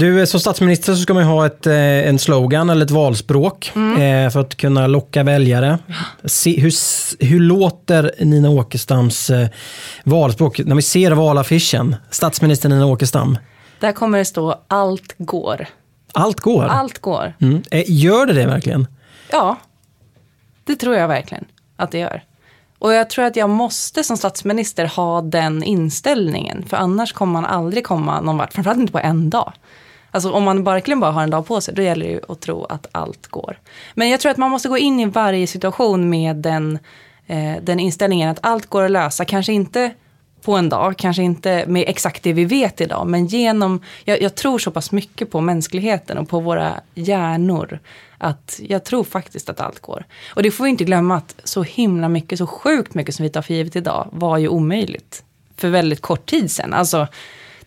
Du, 0.00 0.26
som 0.26 0.40
statsminister 0.40 0.94
så 0.94 1.02
ska 1.02 1.14
man 1.14 1.22
ju 1.22 1.28
ha 1.28 1.46
ett, 1.46 1.66
eh, 1.66 1.74
en 2.08 2.18
slogan 2.18 2.70
eller 2.70 2.84
ett 2.84 2.90
valspråk 2.90 3.72
eh, 3.76 4.30
för 4.30 4.40
att 4.40 4.56
kunna 4.56 4.86
locka 4.86 5.22
väljare. 5.22 5.78
Se, 6.24 6.60
hur, 6.60 6.72
hur 7.24 7.40
låter 7.40 8.12
Nina 8.18 8.50
Åkestams 8.50 9.30
eh, 9.30 9.48
valspråk 10.04 10.58
när 10.58 10.74
vi 10.74 10.82
ser 10.82 11.10
valaffischen? 11.10 11.96
Statsminister 12.10 12.68
Nina 12.68 12.86
Åkestam. 12.86 13.38
Där 13.80 13.92
kommer 13.92 14.18
det 14.18 14.24
stå 14.24 14.60
allt 14.68 15.14
går. 15.18 15.66
Allt 16.12 16.40
går. 16.40 16.64
Allt 16.64 16.98
går. 16.98 17.34
Mm. 17.40 17.62
Eh, 17.70 17.84
Gör 17.86 18.26
det 18.26 18.32
det 18.32 18.46
verkligen? 18.46 18.86
Ja, 19.30 19.56
det 20.64 20.76
tror 20.76 20.96
jag 20.96 21.08
verkligen 21.08 21.44
att 21.76 21.90
det 21.90 21.98
gör. 21.98 22.22
Och 22.78 22.92
jag 22.92 23.10
tror 23.10 23.24
att 23.24 23.36
jag 23.36 23.50
måste 23.50 24.04
som 24.04 24.16
statsminister 24.16 24.86
ha 24.86 25.22
den 25.22 25.62
inställningen. 25.62 26.64
För 26.68 26.76
annars 26.76 27.12
kommer 27.12 27.32
man 27.32 27.46
aldrig 27.46 27.84
komma 27.84 28.20
någon 28.20 28.38
vart. 28.38 28.52
Framförallt 28.52 28.80
inte 28.80 28.92
på 28.92 28.98
en 28.98 29.30
dag. 29.30 29.52
Alltså 30.10 30.32
om 30.32 30.44
man 30.44 30.64
verkligen 30.64 31.00
bara 31.00 31.10
har 31.10 31.22
en 31.22 31.30
dag 31.30 31.46
på 31.46 31.60
sig, 31.60 31.74
då 31.74 31.82
gäller 31.82 32.06
det 32.06 32.12
ju 32.12 32.20
att 32.28 32.40
tro 32.40 32.64
att 32.64 32.86
allt 32.92 33.26
går. 33.26 33.58
Men 33.94 34.08
jag 34.08 34.20
tror 34.20 34.32
att 34.32 34.38
man 34.38 34.50
måste 34.50 34.68
gå 34.68 34.78
in 34.78 35.00
i 35.00 35.04
varje 35.04 35.46
situation 35.46 36.10
med 36.10 36.36
den, 36.36 36.78
eh, 37.26 37.54
den 37.62 37.80
inställningen 37.80 38.30
att 38.30 38.38
allt 38.42 38.66
går 38.66 38.82
att 38.82 38.90
lösa. 38.90 39.24
Kanske 39.24 39.52
inte 39.52 39.90
på 40.42 40.56
en 40.56 40.68
dag, 40.68 40.96
kanske 40.96 41.22
inte 41.22 41.64
med 41.66 41.84
exakt 41.88 42.22
det 42.22 42.32
vi 42.32 42.44
vet 42.44 42.80
idag, 42.80 43.06
men 43.06 43.26
genom, 43.26 43.80
jag, 44.04 44.22
jag 44.22 44.34
tror 44.34 44.58
så 44.58 44.70
pass 44.70 44.92
mycket 44.92 45.30
på 45.30 45.40
mänskligheten 45.40 46.18
och 46.18 46.28
på 46.28 46.40
våra 46.40 46.80
hjärnor, 46.94 47.78
att 48.18 48.60
jag 48.62 48.84
tror 48.84 49.04
faktiskt 49.04 49.48
att 49.48 49.60
allt 49.60 49.80
går. 49.80 50.04
Och 50.34 50.42
det 50.42 50.50
får 50.50 50.64
vi 50.64 50.70
inte 50.70 50.84
glömma 50.84 51.16
att 51.16 51.36
så 51.44 51.62
himla 51.62 52.08
mycket, 52.08 52.38
så 52.38 52.46
sjukt 52.46 52.94
mycket 52.94 53.14
som 53.14 53.22
vi 53.22 53.30
tar 53.30 53.42
för 53.42 53.54
givet 53.54 53.76
idag, 53.76 54.08
var 54.12 54.38
ju 54.38 54.48
omöjligt 54.48 55.24
för 55.56 55.68
väldigt 55.68 56.00
kort 56.00 56.26
tid 56.26 56.50
sedan. 56.50 56.74
Alltså, 56.74 57.06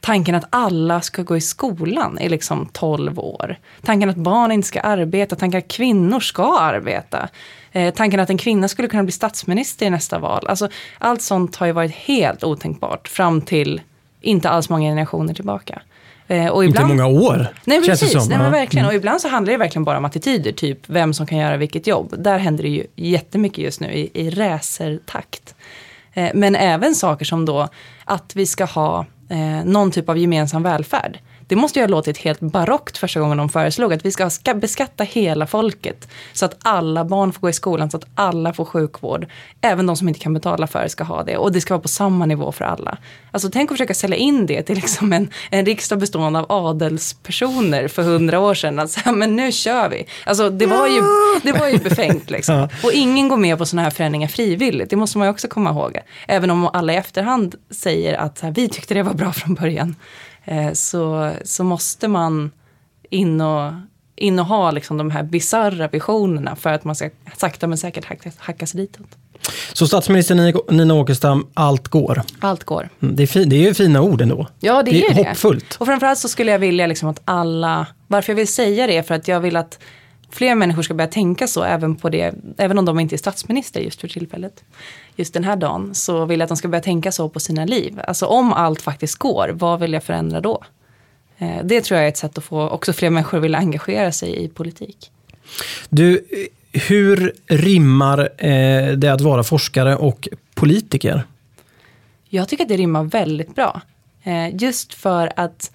tanken 0.04 0.36
att 0.36 0.46
alla 0.50 1.02
ska 1.02 1.24
gå 1.24 1.38
i 1.38 1.42
skolan 1.42 2.20
i 2.20 2.30
liksom 2.30 2.70
12 2.72 3.20
år. 3.20 3.58
Tanken 3.82 4.10
att 4.10 4.16
barn 4.16 4.52
inte 4.52 4.68
ska 4.68 4.80
arbeta, 4.80 5.36
tanken 5.36 5.58
att 5.58 5.68
kvinnor 5.68 6.20
ska 6.20 6.60
arbeta. 6.60 7.30
Eh, 7.72 7.94
tanken 7.94 8.20
att 8.20 8.30
en 8.30 8.38
kvinna 8.38 8.68
skulle 8.68 8.88
kunna 8.88 9.04
bli 9.04 9.12
statsminister 9.12 9.86
i 9.86 9.90
nästa 9.90 10.20
val. 10.20 10.48
Alltså, 10.48 10.70
allt 10.98 11.22
sånt 11.22 11.56
har 11.56 11.68
ju 11.68 11.72
varit 11.72 11.92
helt 11.92 12.44
otänkbart 12.44 13.08
fram 13.08 13.42
till 13.42 13.82
inte 14.22 14.50
alls 14.50 14.70
många 14.70 14.90
generationer 14.90 15.34
tillbaka. 15.34 15.82
Eh, 16.28 16.48
och 16.48 16.66
Inte 16.66 16.86
många 16.86 17.08
år, 17.08 17.48
Nej 17.66 17.84
känns 17.84 18.00
det 18.00 18.08
som. 18.08 18.30
Nej, 18.30 18.38
men 18.38 18.52
verkligen. 18.52 18.88
Och 18.88 18.94
ibland 18.94 19.22
så 19.22 19.28
handlar 19.28 19.52
det 19.52 19.58
verkligen 19.58 19.84
bara 19.84 19.98
om 19.98 20.06
attityder, 20.06 20.52
typ 20.52 20.80
vem 20.88 21.14
som 21.14 21.28
kan 21.28 21.38
göra 21.38 21.58
vilket 21.58 21.88
jobb. 21.88 22.16
Där 22.18 22.38
händer 22.38 22.64
det 22.64 22.70
ju 22.70 22.86
jättemycket 22.96 23.58
just 23.58 23.80
nu 23.80 23.94
i, 23.94 24.10
i 24.14 24.30
racertakt. 24.30 25.56
Eh, 26.14 26.30
men 26.34 26.56
även 26.56 26.96
saker 26.96 27.26
som 27.26 27.46
då 27.46 27.68
att 28.06 28.36
vi 28.36 28.46
ska 28.46 28.66
ha 28.66 29.06
eh, 29.34 29.66
någon 29.66 29.92
typ 29.92 30.10
av 30.10 30.18
gemensam 30.18 30.64
välfärd. 30.64 31.20
Det 31.48 31.56
måste 31.56 31.80
ju 31.80 31.84
ha 31.84 31.88
låtit 31.88 32.18
helt 32.18 32.40
barockt 32.40 32.98
första 32.98 33.20
gången 33.20 33.38
de 33.38 33.50
föreslog 33.50 33.94
att 33.94 34.06
vi 34.06 34.12
ska 34.12 34.30
ska 34.30 34.54
beskatta 34.54 35.04
hela 35.04 35.48
folket. 35.48 36.08
Så 36.34 36.46
att 36.46 36.58
alla 36.62 37.06
barn 37.06 37.34
får 37.34 37.42
gå 37.42 37.50
i 37.50 37.54
skolan, 37.54 37.92
så 37.92 37.98
att 37.98 38.06
alla 38.16 38.54
får 38.54 38.66
sjukvård. 38.66 39.26
Även 39.62 39.86
de 39.86 39.96
som 39.96 40.08
inte 40.08 40.20
kan 40.20 40.34
betala 40.34 40.68
för 40.68 40.84
det 40.84 40.90
ska 40.90 41.04
ha 41.04 41.24
det. 41.24 41.38
Och 41.38 41.52
det 41.52 41.62
ska 41.62 41.74
vara 41.74 41.82
på 41.82 41.88
samma 41.88 42.26
nivå 42.26 42.52
för 42.52 42.66
alla. 42.66 42.98
Alltså 43.32 43.50
tänk 43.50 43.72
att 43.72 43.78
försöka 43.78 43.94
sälja 43.94 44.18
in 44.18 44.46
det 44.46 44.64
till 44.64 44.76
liksom 44.76 45.14
en, 45.14 45.30
en 45.50 45.66
riksdag 45.66 46.00
bestående 46.00 46.40
av 46.40 46.46
adelspersoner 46.52 47.88
för 47.88 48.04
hundra 48.04 48.40
år 48.40 48.54
sedan. 48.54 48.80
Alltså, 48.80 49.12
men 49.12 49.36
nu 49.36 49.52
kör 49.52 49.90
vi. 49.90 50.06
Alltså 50.26 50.50
det 50.50 50.66
var 50.66 50.88
ju, 50.88 51.02
det 51.44 51.60
var 51.60 51.68
ju 51.68 51.78
befängt 51.78 52.30
liksom. 52.30 52.70
Och 52.84 52.92
ingen 52.94 53.28
går 53.28 53.38
med 53.38 53.58
på 53.58 53.66
sådana 53.66 53.84
här 53.84 53.92
förändringar 53.92 54.28
frivilligt. 54.28 54.90
Det 54.90 54.96
måste 54.96 55.18
man 55.18 55.28
ju 55.28 55.32
också 55.32 55.48
komma 55.48 55.70
ihåg. 55.70 55.98
Även 56.28 56.52
om 56.52 56.70
alla 56.74 56.94
i 56.94 56.96
efterhand 56.96 57.56
säger 57.70 58.14
att 58.18 58.40
här, 58.40 58.52
vi 58.52 58.70
tyckte 58.70 58.94
det 58.94 59.04
var 59.04 59.14
bra 59.14 59.23
från 59.32 59.54
början. 59.56 59.96
Eh, 60.46 60.72
så, 60.74 61.34
så 61.46 61.64
måste 61.64 62.08
man 62.08 62.52
in 63.10 63.42
och, 63.42 63.72
in 64.16 64.40
och 64.40 64.46
ha 64.46 64.72
liksom 64.72 64.98
de 64.98 65.12
här 65.12 65.24
bizarra 65.24 65.88
visionerna 65.88 66.56
för 66.56 66.70
att 66.74 66.84
man 66.84 66.96
ska 66.96 67.10
sakta 67.38 67.68
men 67.68 67.78
säkert 67.78 68.06
hacka, 68.06 68.32
hacka 68.38 68.68
sig 68.68 68.82
ditåt. 68.82 69.08
Så 69.74 69.88
statsminister 69.88 70.36
Nina- 70.72 70.94
Åkestam, 70.94 71.48
allt 71.54 71.88
går. 71.88 72.22
Allt 72.40 72.64
går. 72.64 72.90
Mm, 73.02 73.16
Det 73.16 73.24
är, 73.24 73.28
fin, 73.28 73.50
det 73.50 73.56
är 73.56 73.60
ju 73.68 73.74
fina 73.74 74.02
ord 74.02 74.22
ändå. 74.22 74.48
Ja, 74.60 74.84
det, 74.84 74.92
Det 74.92 75.06
är 75.06 75.12
är 75.12 75.16
det. 75.16 75.30
hoppfullt. 75.30 75.76
Och 75.80 75.86
framförallt 75.88 76.20
så 76.20 76.30
skulle 76.30 76.52
jag 76.52 76.60
vilja 76.60 76.88
liksom 76.88 77.10
att 77.10 77.22
alla, 77.26 77.88
varför 78.08 78.32
jag 78.32 78.36
vill 78.36 78.48
säga 78.48 78.88
det 78.88 78.98
är 78.98 79.04
för 79.04 79.16
att 79.16 79.28
jag 79.28 79.40
vill 79.40 79.56
att 79.56 79.80
fler 80.32 80.56
människor 80.56 80.82
ska 80.82 80.94
börja 80.94 81.08
tänka 81.12 81.48
så 81.48 81.64
även 81.64 81.96
på 81.96 82.10
det, 82.10 82.34
även 82.58 82.78
om 82.78 82.86
de 82.86 83.00
inte 83.00 83.16
är 83.16 83.18
statsminister 83.18 83.80
just 83.82 84.02
för 84.02 84.08
tillfället. 84.08 84.64
Just 85.16 85.34
den 85.34 85.44
här 85.44 85.56
dagen 85.56 85.96
så 85.96 86.26
vill 86.26 86.40
jag 86.40 86.46
att 86.46 86.50
de 86.50 86.58
ska 86.58 86.68
börja 86.68 86.82
tänka 86.84 87.12
så 87.12 87.30
på 87.30 87.40
sina 87.40 87.66
liv. 87.66 88.00
Alltså 88.08 88.26
om 88.26 88.54
allt 88.54 88.82
faktiskt 88.82 89.16
går, 89.16 89.50
vad 89.54 89.80
vill 89.80 89.94
jag 89.94 90.04
förändra 90.04 90.42
då? 90.42 90.64
Eh, 91.38 91.64
Det 91.64 91.82
tror 91.82 91.98
jag 91.98 92.06
är 92.06 92.10
ett 92.10 92.18
sätt 92.18 92.38
att 92.38 92.44
få 92.44 92.70
också 92.70 92.94
fler 92.94 93.10
människor 93.10 93.38
att 93.38 93.44
vilja 93.44 93.58
engagera 93.58 94.12
sig 94.12 94.44
i 94.44 94.48
politik. 94.48 95.12
Du, 95.90 96.26
hur 96.72 97.34
rimmar 97.48 98.30
eh, 98.38 98.92
det 98.92 99.14
att 99.14 99.22
vara 99.22 99.44
forskare 99.44 99.96
och 99.96 100.28
politiker? 100.54 101.24
Jag 102.30 102.48
tycker 102.50 102.64
att 102.64 102.70
det 102.70 102.78
rimmar 102.78 103.04
väldigt 103.04 103.56
bra. 103.56 103.82
Eh, 104.24 104.56
just 104.56 104.94
för 104.94 105.34
att 105.36 105.72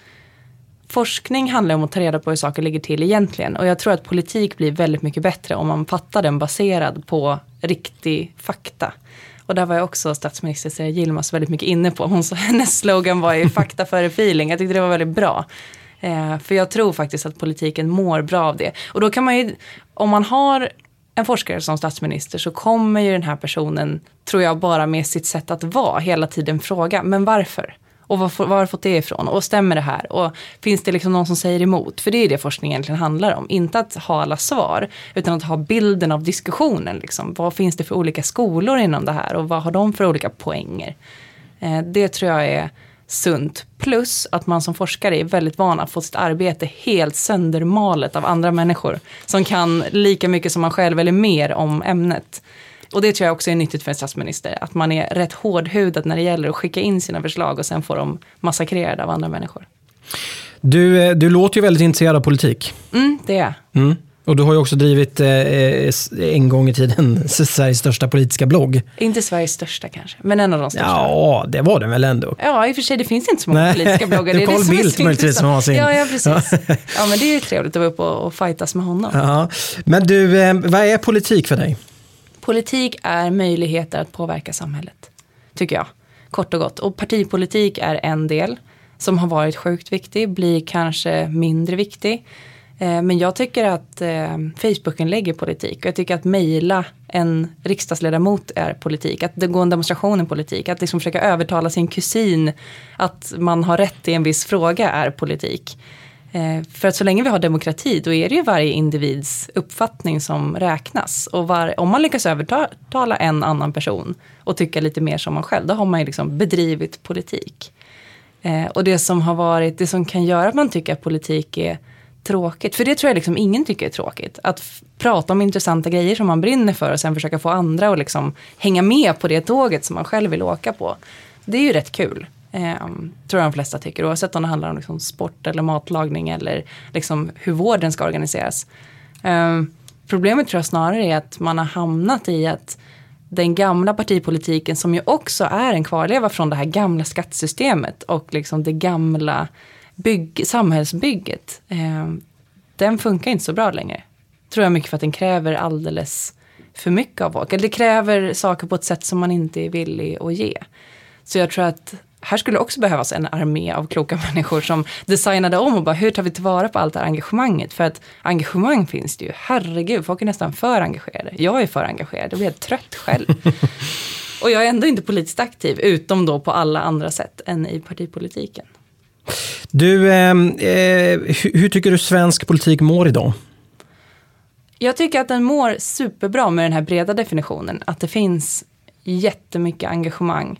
forskning 0.89 1.51
handlar 1.51 1.75
om 1.75 1.85
att 1.85 1.93
ta 1.93 2.01
reda 2.01 2.19
på 2.19 2.31
hur 2.31 2.37
saker 2.37 2.63
ligger 2.63 2.81
till 2.81 3.03
egentligen. 3.03 3.57
Och 3.57 3.67
jag 3.67 3.79
tror 3.79 3.93
att 3.93 4.05
politik 4.05 4.57
blir 4.57 4.73
väldigt 4.73 5.03
mycket 5.03 5.23
bättre 5.23 5.55
om 5.55 5.67
man 5.69 5.87
fattar 5.87 6.23
den 6.23 6.39
baserad 6.39 7.07
på 7.07 7.39
riktig 7.61 8.35
fakta. 8.37 8.93
Och 9.47 9.55
där 9.55 9.67
var 9.67 9.75
jag 9.75 9.85
också 9.85 10.15
statsminister 10.15 10.71
Sera 10.71 10.89
Yilmaz 10.89 11.33
väldigt 11.33 11.51
mycket 11.51 11.69
inne 11.69 11.91
på. 11.91 12.07
Hon 12.07 12.25
sa, 12.25 12.35
hennes 12.37 12.79
slogan 12.79 13.21
var 13.21 13.35
ju 13.35 13.49
fakta 13.49 13.87
före 13.87 14.07
feeling. 14.07 14.51
Jag 14.51 14.59
tyckte 14.59 14.75
det 14.75 14.81
var 14.81 14.89
väldigt 14.89 15.17
bra. 15.17 15.45
Eh, 16.01 16.39
för 16.39 16.55
jag 16.55 16.71
tror 16.71 16.93
faktiskt 16.93 17.27
att 17.27 17.39
politiken 17.39 17.89
mår 17.89 18.23
bra 18.23 18.41
av 18.41 18.57
det. 18.57 18.73
Och 18.93 19.01
då 19.01 19.11
kan 19.11 19.25
man 19.25 19.37
ju, 19.37 19.55
om 19.95 20.11
man 20.11 20.25
har 20.25 20.69
en 21.15 21.25
forskare 21.25 21.61
som 21.61 21.79
statsminister 21.79 22.39
så 22.39 22.51
kommer 22.51 23.01
ju 23.01 23.13
den 23.13 23.23
här 23.23 23.37
personen, 23.37 24.01
tror 24.25 24.43
jag, 24.43 24.59
bara 24.59 24.87
med 24.87 25.07
sitt 25.07 25.27
sätt 25.27 25.51
att 25.51 25.65
vara 25.65 26.01
hela 26.01 26.27
tiden 26.27 26.61
fråga, 26.61 27.03
men 27.03 27.25
varför? 27.25 27.77
Och 28.09 28.19
var, 28.19 28.47
var 28.47 28.59
har 28.59 28.67
fått 28.67 28.83
det 28.83 28.97
ifrån? 28.97 29.29
Och 29.29 29.45
stämmer 29.45 29.77
det 29.77 29.83
här? 29.83 30.13
Och 30.13 30.33
finns 30.61 30.83
det 30.83 30.93
liksom 30.93 31.13
någon 31.13 31.27
som 31.27 31.37
säger 31.37 31.63
emot? 31.63 32.01
För 32.01 32.11
det 32.11 32.19
är 32.19 32.29
det 32.29 32.39
forskning 32.39 32.71
egentligen 32.73 32.99
handlar 32.99 33.35
om. 33.35 33.47
Inte 33.49 33.79
att 33.79 33.95
ha 33.95 34.23
alla 34.23 34.37
svar, 34.37 34.89
utan 35.15 35.35
att 35.35 35.43
ha 35.43 35.57
bilden 35.57 36.13
av 36.13 36.23
diskussionen. 36.23 36.99
Liksom. 36.99 37.35
Vad 37.35 37.55
finns 37.55 37.77
det 37.77 37.85
för 37.85 37.95
olika 37.95 38.23
skolor 38.23 38.79
inom 38.79 39.05
det 39.05 39.13
här? 39.13 39.35
Och 39.35 39.49
vad 39.49 39.63
har 39.63 39.71
de 39.71 39.93
för 39.93 40.05
olika 40.05 40.31
poänger? 40.31 40.97
Eh, 41.61 41.83
det 41.83 42.09
tror 42.09 42.31
jag 42.31 42.47
är 42.47 42.71
sunt. 43.07 43.67
Plus 43.79 44.27
att 44.33 44.47
man 44.47 44.63
som 44.63 44.75
forskare 44.75 45.17
är 45.17 45.25
väldigt 45.25 45.59
van 45.59 45.81
att 45.81 45.91
få 45.91 46.01
sitt 46.01 46.17
arbete 46.17 46.71
helt 46.83 47.17
söndermalet 47.17 48.17
av 48.17 48.27
andra 48.27 48.53
människor. 48.53 49.01
Som 49.27 49.45
kan 49.45 49.85
lika 49.91 50.29
mycket 50.29 50.53
som 50.53 50.63
man 50.63 50.71
själv 50.71 51.01
eller 51.01 51.13
mer 51.13 51.53
om 51.53 51.83
ämnet. 51.83 52.43
Och 52.93 53.03
det 53.03 53.13
tror 53.13 53.27
jag 53.27 53.33
också 53.33 53.51
är 53.51 53.55
nyttigt 53.55 53.83
för 53.83 53.91
en 53.91 53.95
statsminister. 53.95 54.59
Att 54.61 54.75
man 54.75 54.93
är 54.93 55.15
rätt 55.15 55.33
hårdhudad 55.33 56.07
när 56.07 56.17
det 56.17 56.23
gäller 56.23 56.49
att 56.49 56.57
skicka 56.57 56.81
in 56.81 57.01
sina 57.01 57.23
förslag 57.23 57.59
och 57.59 57.67
sen 57.67 57.83
få 57.83 57.95
dem 57.95 58.19
massakrerade 58.41 59.05
av 59.05 59.11
andra 59.11 59.29
människor. 59.29 59.67
Du, 60.61 61.03
eh, 61.03 61.15
du 61.15 61.31
låter 61.31 61.57
ju 61.57 61.63
väldigt 61.63 61.83
intresserad 61.83 62.17
av 62.17 62.21
politik. 62.21 62.75
Mm, 62.93 63.19
det 63.27 63.39
är 63.39 63.55
mm. 63.73 63.97
Och 64.25 64.37
du 64.37 64.43
har 64.43 64.53
ju 64.53 64.59
också 64.59 64.77
drivit 64.77 65.21
eh, 65.21 65.29
en 66.35 66.49
gång 66.49 66.69
i 66.69 66.75
tiden 66.75 67.29
Sveriges 67.29 67.79
största 67.79 68.09
politiska 68.09 68.47
blogg. 68.47 68.83
Inte 68.97 69.23
Sveriges 69.23 69.53
största 69.53 69.89
kanske, 69.89 70.17
men 70.23 70.41
en 70.41 70.55
av 70.55 70.61
de 70.61 70.71
största. 70.71 70.87
Ja, 70.87 71.45
det 71.49 71.63
var 71.63 71.81
den 71.81 71.91
väl 71.91 72.05
ändå. 72.05 72.37
Ja, 72.39 72.67
i 72.67 72.73
och 72.73 72.75
för 72.75 72.83
sig, 72.83 72.97
det 72.97 73.05
finns 73.05 73.29
inte 73.29 73.43
så 73.43 73.51
många 73.51 73.63
Nej. 73.63 73.73
politiska 73.73 74.07
bloggar. 74.07 74.35
Det 74.39 74.43
är 74.43 74.47
Carl 74.47 74.69
Bildt 74.69 74.99
möjligtvis 74.99 75.37
som 75.37 75.47
har 75.47 75.61
sin. 75.61 75.75
Ja, 75.75 75.93
ja, 75.93 76.07
precis. 76.11 76.53
Ja, 76.97 77.07
men 77.09 77.19
det 77.19 77.25
är 77.25 77.35
ju 77.35 77.41
trevligt 77.41 77.77
att 77.77 77.81
vara 77.81 77.91
uppe 77.91 78.03
och, 78.03 78.27
och 78.27 78.35
fightas 78.35 78.75
med 78.75 78.85
honom. 78.85 79.11
Ja. 79.15 79.49
Men 79.85 80.07
du, 80.07 80.41
eh, 80.41 80.55
vad 80.55 80.81
är 80.81 80.99
politik 80.99 81.49
för 81.49 81.57
dig? 81.57 81.77
Politik 82.49 82.97
är 83.03 83.31
möjligheter 83.31 84.01
att 84.01 84.13
påverka 84.13 84.53
samhället, 84.53 85.11
tycker 85.55 85.77
jag. 85.77 85.87
Kort 86.31 86.55
och 86.55 86.61
gott. 86.61 86.79
Och 86.79 86.97
partipolitik 86.97 87.79
är 87.79 88.01
en 88.03 88.27
del 88.27 88.57
som 88.99 89.19
har 89.19 89.29
varit 89.29 89.57
sjukt 89.57 89.93
viktig, 89.93 90.31
blir 90.31 90.67
kanske 90.67 91.29
mindre 91.29 91.77
viktig. 91.77 92.25
Eh, 92.79 93.03
men 93.03 93.19
jag 93.19 93.37
tycker 93.37 93.65
att 93.65 93.99
Facebookinlägg 93.99 94.59
Facebooken 94.59 95.11
lägger 95.11 95.33
politik 95.33 95.79
och 95.79 95.87
jag 95.87 95.95
tycker 95.95 96.15
att 96.15 96.25
mejla 96.25 96.85
en 97.09 97.49
riksdagsledamot 97.63 98.51
är 98.57 98.75
politik. 98.75 99.23
Att 99.23 99.33
det 99.35 99.47
går 99.47 99.63
en 99.63 99.71
demonstration 99.71 100.21
är 100.21 100.25
politik. 100.25 100.69
Att 100.69 100.81
liksom 100.81 101.01
försöka 101.01 101.21
övertala 101.21 101.71
sin 101.71 101.89
kusin 101.89 102.53
att 102.97 103.35
man 103.39 103.65
har 103.65 103.77
rätt 103.77 104.09
i 104.09 104.15
en 104.15 104.23
viss 104.23 104.45
fråga 104.45 104.91
är 104.91 105.11
politik. 105.11 105.79
Eh, 106.33 106.63
för 106.73 106.89
att 106.89 106.97
så 106.97 107.05
länge 107.05 107.23
vi 107.23 107.29
har 107.29 107.39
demokrati 107.39 108.01
då 108.01 108.13
är 108.13 108.29
det 108.29 108.35
ju 108.35 108.43
varje 108.43 108.73
individs 108.73 109.51
uppfattning 109.55 110.21
som 110.21 110.57
räknas. 110.57 111.27
Och 111.27 111.49
var, 111.49 111.81
om 111.81 111.89
man 111.89 112.03
lyckas 112.03 112.27
övertala 112.27 113.17
en 113.17 113.45
annan 113.45 113.73
person 113.73 114.15
och 114.45 114.57
tycka 114.57 114.81
lite 114.81 115.01
mer 115.01 115.19
som 115.19 115.35
man 115.35 115.43
själv, 115.43 115.67
då 115.67 115.75
har 115.75 115.85
man 115.85 116.01
ju 116.01 116.07
liksom 116.07 116.39
bedrivit 116.39 117.03
politik. 117.03 117.73
Eh, 118.43 118.67
och 118.67 118.85
det 118.85 118.99
som 118.99 119.23
har 119.23 119.35
varit, 119.35 119.79
det 119.79 119.87
som 119.87 120.05
kan 120.05 120.25
göra 120.25 120.49
att 120.49 120.55
man 120.55 120.69
tycker 120.69 120.93
att 120.93 121.03
politik 121.03 121.59
är 121.59 121.79
tråkigt, 122.23 122.77
för 122.77 122.85
det 122.85 122.95
tror 122.95 123.09
jag 123.09 123.15
liksom 123.15 123.37
ingen 123.37 123.65
tycker 123.65 123.87
är 123.87 123.91
tråkigt. 123.91 124.39
Att 124.43 124.63
prata 124.99 125.33
om 125.33 125.43
intressanta 125.43 125.91
grejer 125.91 126.15
som 126.15 126.27
man 126.27 126.41
brinner 126.41 126.73
för 126.73 126.93
och 126.93 127.01
sen 127.01 127.15
försöka 127.15 127.39
få 127.39 127.49
andra 127.49 127.89
att 127.89 127.99
liksom 127.99 128.35
hänga 128.59 128.83
med 128.83 129.19
på 129.19 129.29
det 129.29 129.41
tåget 129.41 129.85
som 129.85 129.95
man 129.95 130.05
själv 130.05 130.31
vill 130.31 130.43
åka 130.43 130.73
på. 130.73 130.97
Det 131.45 131.59
är 131.59 131.63
ju 131.63 131.73
rätt 131.73 131.93
kul. 131.93 132.27
Eh, 132.53 132.87
tror 133.29 133.43
jag 133.43 133.45
de 133.45 133.53
flesta 133.53 133.79
tycker, 133.79 134.05
oavsett 134.05 134.37
om 134.37 134.43
det 134.43 134.49
handlar 134.49 134.71
om 134.71 134.77
liksom 134.77 135.01
sport 135.01 135.47
eller 135.47 135.63
matlagning 135.63 136.29
eller 136.29 136.65
liksom 136.95 137.31
hur 137.35 137.53
vården 137.53 137.93
ska 137.93 138.05
organiseras. 138.05 138.67
Eh, 139.23 139.63
problemet 140.07 140.49
tror 140.49 140.59
jag 140.59 140.67
snarare 140.67 141.05
är 141.05 141.17
att 141.17 141.41
man 141.41 141.59
har 141.59 141.65
hamnat 141.65 142.29
i 142.29 142.47
att 142.47 142.79
den 143.29 143.55
gamla 143.55 143.95
partipolitiken 143.95 144.77
som 144.77 144.95
ju 144.95 145.01
också 145.05 145.45
är 145.45 145.73
en 145.73 145.85
kvarleva 145.85 146.29
från 146.29 146.51
det 146.51 146.57
här 146.57 146.65
gamla 146.65 147.05
skattesystemet 147.05 148.03
och 148.03 148.35
liksom 148.35 148.63
det 148.63 148.73
gamla 148.73 149.49
bygg, 149.95 150.43
samhällsbygget. 150.47 151.63
Eh, 151.69 152.09
den 152.77 152.99
funkar 152.99 153.31
inte 153.31 153.45
så 153.45 153.53
bra 153.53 153.71
längre. 153.71 154.03
Tror 154.51 154.65
jag 154.65 154.73
mycket 154.73 154.91
för 154.91 154.97
att 154.97 155.01
den 155.01 155.13
kräver 155.13 155.53
alldeles 155.53 156.35
för 156.75 156.91
mycket 156.91 157.21
av 157.21 157.31
folk. 157.31 157.53
Eller 157.53 157.63
det 157.63 157.69
kräver 157.69 158.33
saker 158.33 158.67
på 158.67 158.75
ett 158.75 158.85
sätt 158.85 159.05
som 159.05 159.19
man 159.19 159.31
inte 159.31 159.61
är 159.61 159.71
villig 159.71 160.19
att 160.21 160.35
ge. 160.35 160.55
Så 161.25 161.39
jag 161.39 161.51
tror 161.51 161.65
att 161.65 161.95
här 162.21 162.37
skulle 162.37 162.59
också 162.59 162.81
behövas 162.81 163.13
en 163.13 163.27
armé 163.27 163.73
av 163.73 163.87
kloka 163.87 164.17
människor 164.35 164.61
som 164.61 164.85
designade 165.07 165.59
om 165.59 165.75
och 165.75 165.83
bara 165.83 165.95
hur 165.95 166.11
tar 166.11 166.23
vi 166.23 166.31
tillvara 166.31 166.69
på 166.69 166.79
allt 166.79 166.95
det 166.95 167.01
här 167.01 167.07
engagemanget? 167.07 167.73
För 167.73 167.85
att 167.85 168.01
engagemang 168.23 168.87
finns 168.87 169.17
det 169.17 169.25
ju, 169.25 169.33
herregud, 169.35 170.07
folk 170.07 170.23
är 170.23 170.27
nästan 170.27 170.53
för 170.53 170.81
engagerade. 170.81 171.31
Jag 171.39 171.63
är 171.63 171.67
för 171.67 171.85
engagerad, 171.85 172.33
jag 172.33 172.39
blir 172.39 172.47
helt 172.47 172.61
trött 172.61 172.95
själv. 172.95 173.27
och 174.43 174.51
jag 174.51 174.65
är 174.65 174.69
ändå 174.69 174.87
inte 174.87 175.03
politiskt 175.03 175.41
aktiv, 175.41 175.81
utom 175.81 176.27
då 176.27 176.41
på 176.41 176.53
alla 176.53 176.81
andra 176.81 177.11
sätt 177.11 177.41
än 177.47 177.67
i 177.67 177.81
partipolitiken. 177.81 178.67
Du, 179.71 180.09
eh, 180.11 180.31
eh, 180.31 181.21
hur, 181.21 181.59
hur 181.59 181.69
tycker 181.69 181.91
du 181.91 181.99
svensk 181.99 182.47
politik 182.47 182.81
mår 182.81 183.09
idag? 183.09 183.33
Jag 184.79 184.97
tycker 184.97 185.21
att 185.21 185.29
den 185.29 185.45
mår 185.45 185.77
superbra 185.79 186.51
med 186.51 186.65
den 186.65 186.73
här 186.73 186.83
breda 186.83 187.15
definitionen. 187.15 187.83
Att 187.87 188.01
det 188.01 188.09
finns 188.09 188.65
jättemycket 189.05 189.91
engagemang. 189.91 190.59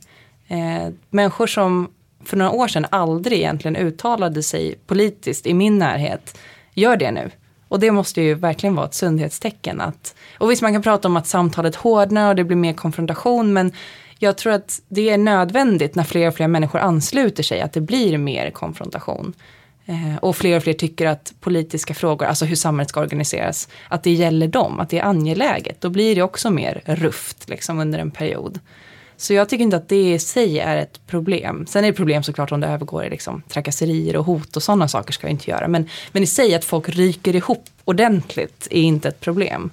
Eh, 0.49 0.93
människor 1.11 1.47
som 1.47 1.91
för 2.25 2.37
några 2.37 2.51
år 2.51 2.69
sedan 2.69 2.87
aldrig 2.91 3.39
egentligen 3.39 3.77
uttalade 3.77 4.43
sig 4.43 4.75
politiskt 4.87 5.47
i 5.47 5.55
min 5.55 5.79
närhet 5.79 6.39
gör 6.75 6.97
det 6.97 7.11
nu. 7.11 7.31
Och 7.69 7.81
det 7.81 7.91
måste 7.91 8.23
ju 8.23 8.35
verkligen 8.35 8.75
vara 8.75 8.87
ett 8.87 8.95
sundhetstecken. 8.95 9.81
Att, 9.81 10.15
och 10.39 10.51
visst 10.51 10.63
man 10.63 10.73
kan 10.73 10.83
prata 10.83 11.09
om 11.09 11.17
att 11.17 11.27
samtalet 11.27 11.75
hårdnar 11.75 12.29
och 12.29 12.37
det 12.37 12.45
blir 12.45 12.57
mer 12.57 12.73
konfrontation 12.73 13.53
men 13.53 13.73
jag 14.19 14.39
tror 14.39 14.53
att 14.53 14.81
det 14.89 15.11
är 15.11 15.19
nödvändigt 15.19 15.95
när 15.95 16.05
fler 16.05 16.29
och 16.29 16.35
fler 16.35 16.49
människor 16.49 16.79
ansluter 16.79 17.43
sig 17.43 17.61
att 17.61 17.73
det 17.73 17.81
blir 17.81 18.19
mer 18.19 18.51
konfrontation. 18.51 19.33
Eh, 19.87 20.17
och 20.17 20.37
fler 20.37 20.57
och 20.57 20.63
fler 20.63 20.73
tycker 20.73 21.07
att 21.07 21.33
politiska 21.41 21.95
frågor, 21.95 22.27
alltså 22.27 22.45
hur 22.45 22.57
samhället 22.57 22.89
ska 22.89 23.01
organiseras, 23.01 23.69
att 23.89 24.03
det 24.03 24.11
gäller 24.11 24.49
dem, 24.49 24.81
att 24.81 24.91
det 24.91 24.99
är 24.99 25.05
angeläget. 25.05 25.81
Då 25.81 25.91
blir 25.91 26.15
det 26.15 26.23
också 26.23 26.51
mer 26.51 26.83
rufft 26.85 27.49
liksom, 27.49 27.79
under 27.79 27.99
en 27.99 28.11
period. 28.11 28.61
Så 29.21 29.35
jag 29.35 29.49
tycker 29.49 29.63
inte 29.63 29.77
att 29.77 29.89
det 29.89 30.13
i 30.13 30.19
sig 30.19 30.59
är 30.59 30.77
ett 30.77 31.07
problem. 31.07 31.67
Sen 31.67 31.85
är 31.85 31.89
det 31.89 31.97
problem 31.97 32.23
såklart 32.23 32.53
om 32.53 32.61
det 32.61 32.67
övergår 32.67 33.05
i 33.05 33.11
liksom, 33.11 33.43
trakasserier 33.49 34.17
och 34.17 34.25
hot 34.25 34.57
och 34.57 34.63
sådana 34.63 34.89
saker 34.89 35.13
ska 35.13 35.27
jag 35.27 35.33
inte 35.33 35.51
göra. 35.51 35.69
Men, 35.69 35.89
men 36.13 36.23
i 36.23 36.27
sig 36.27 36.55
att 36.55 36.65
folk 36.65 36.89
ryker 36.89 37.37
ihop 37.37 37.65
ordentligt 37.85 38.69
är 38.71 38.81
inte 38.81 39.09
ett 39.09 39.21
problem. 39.21 39.71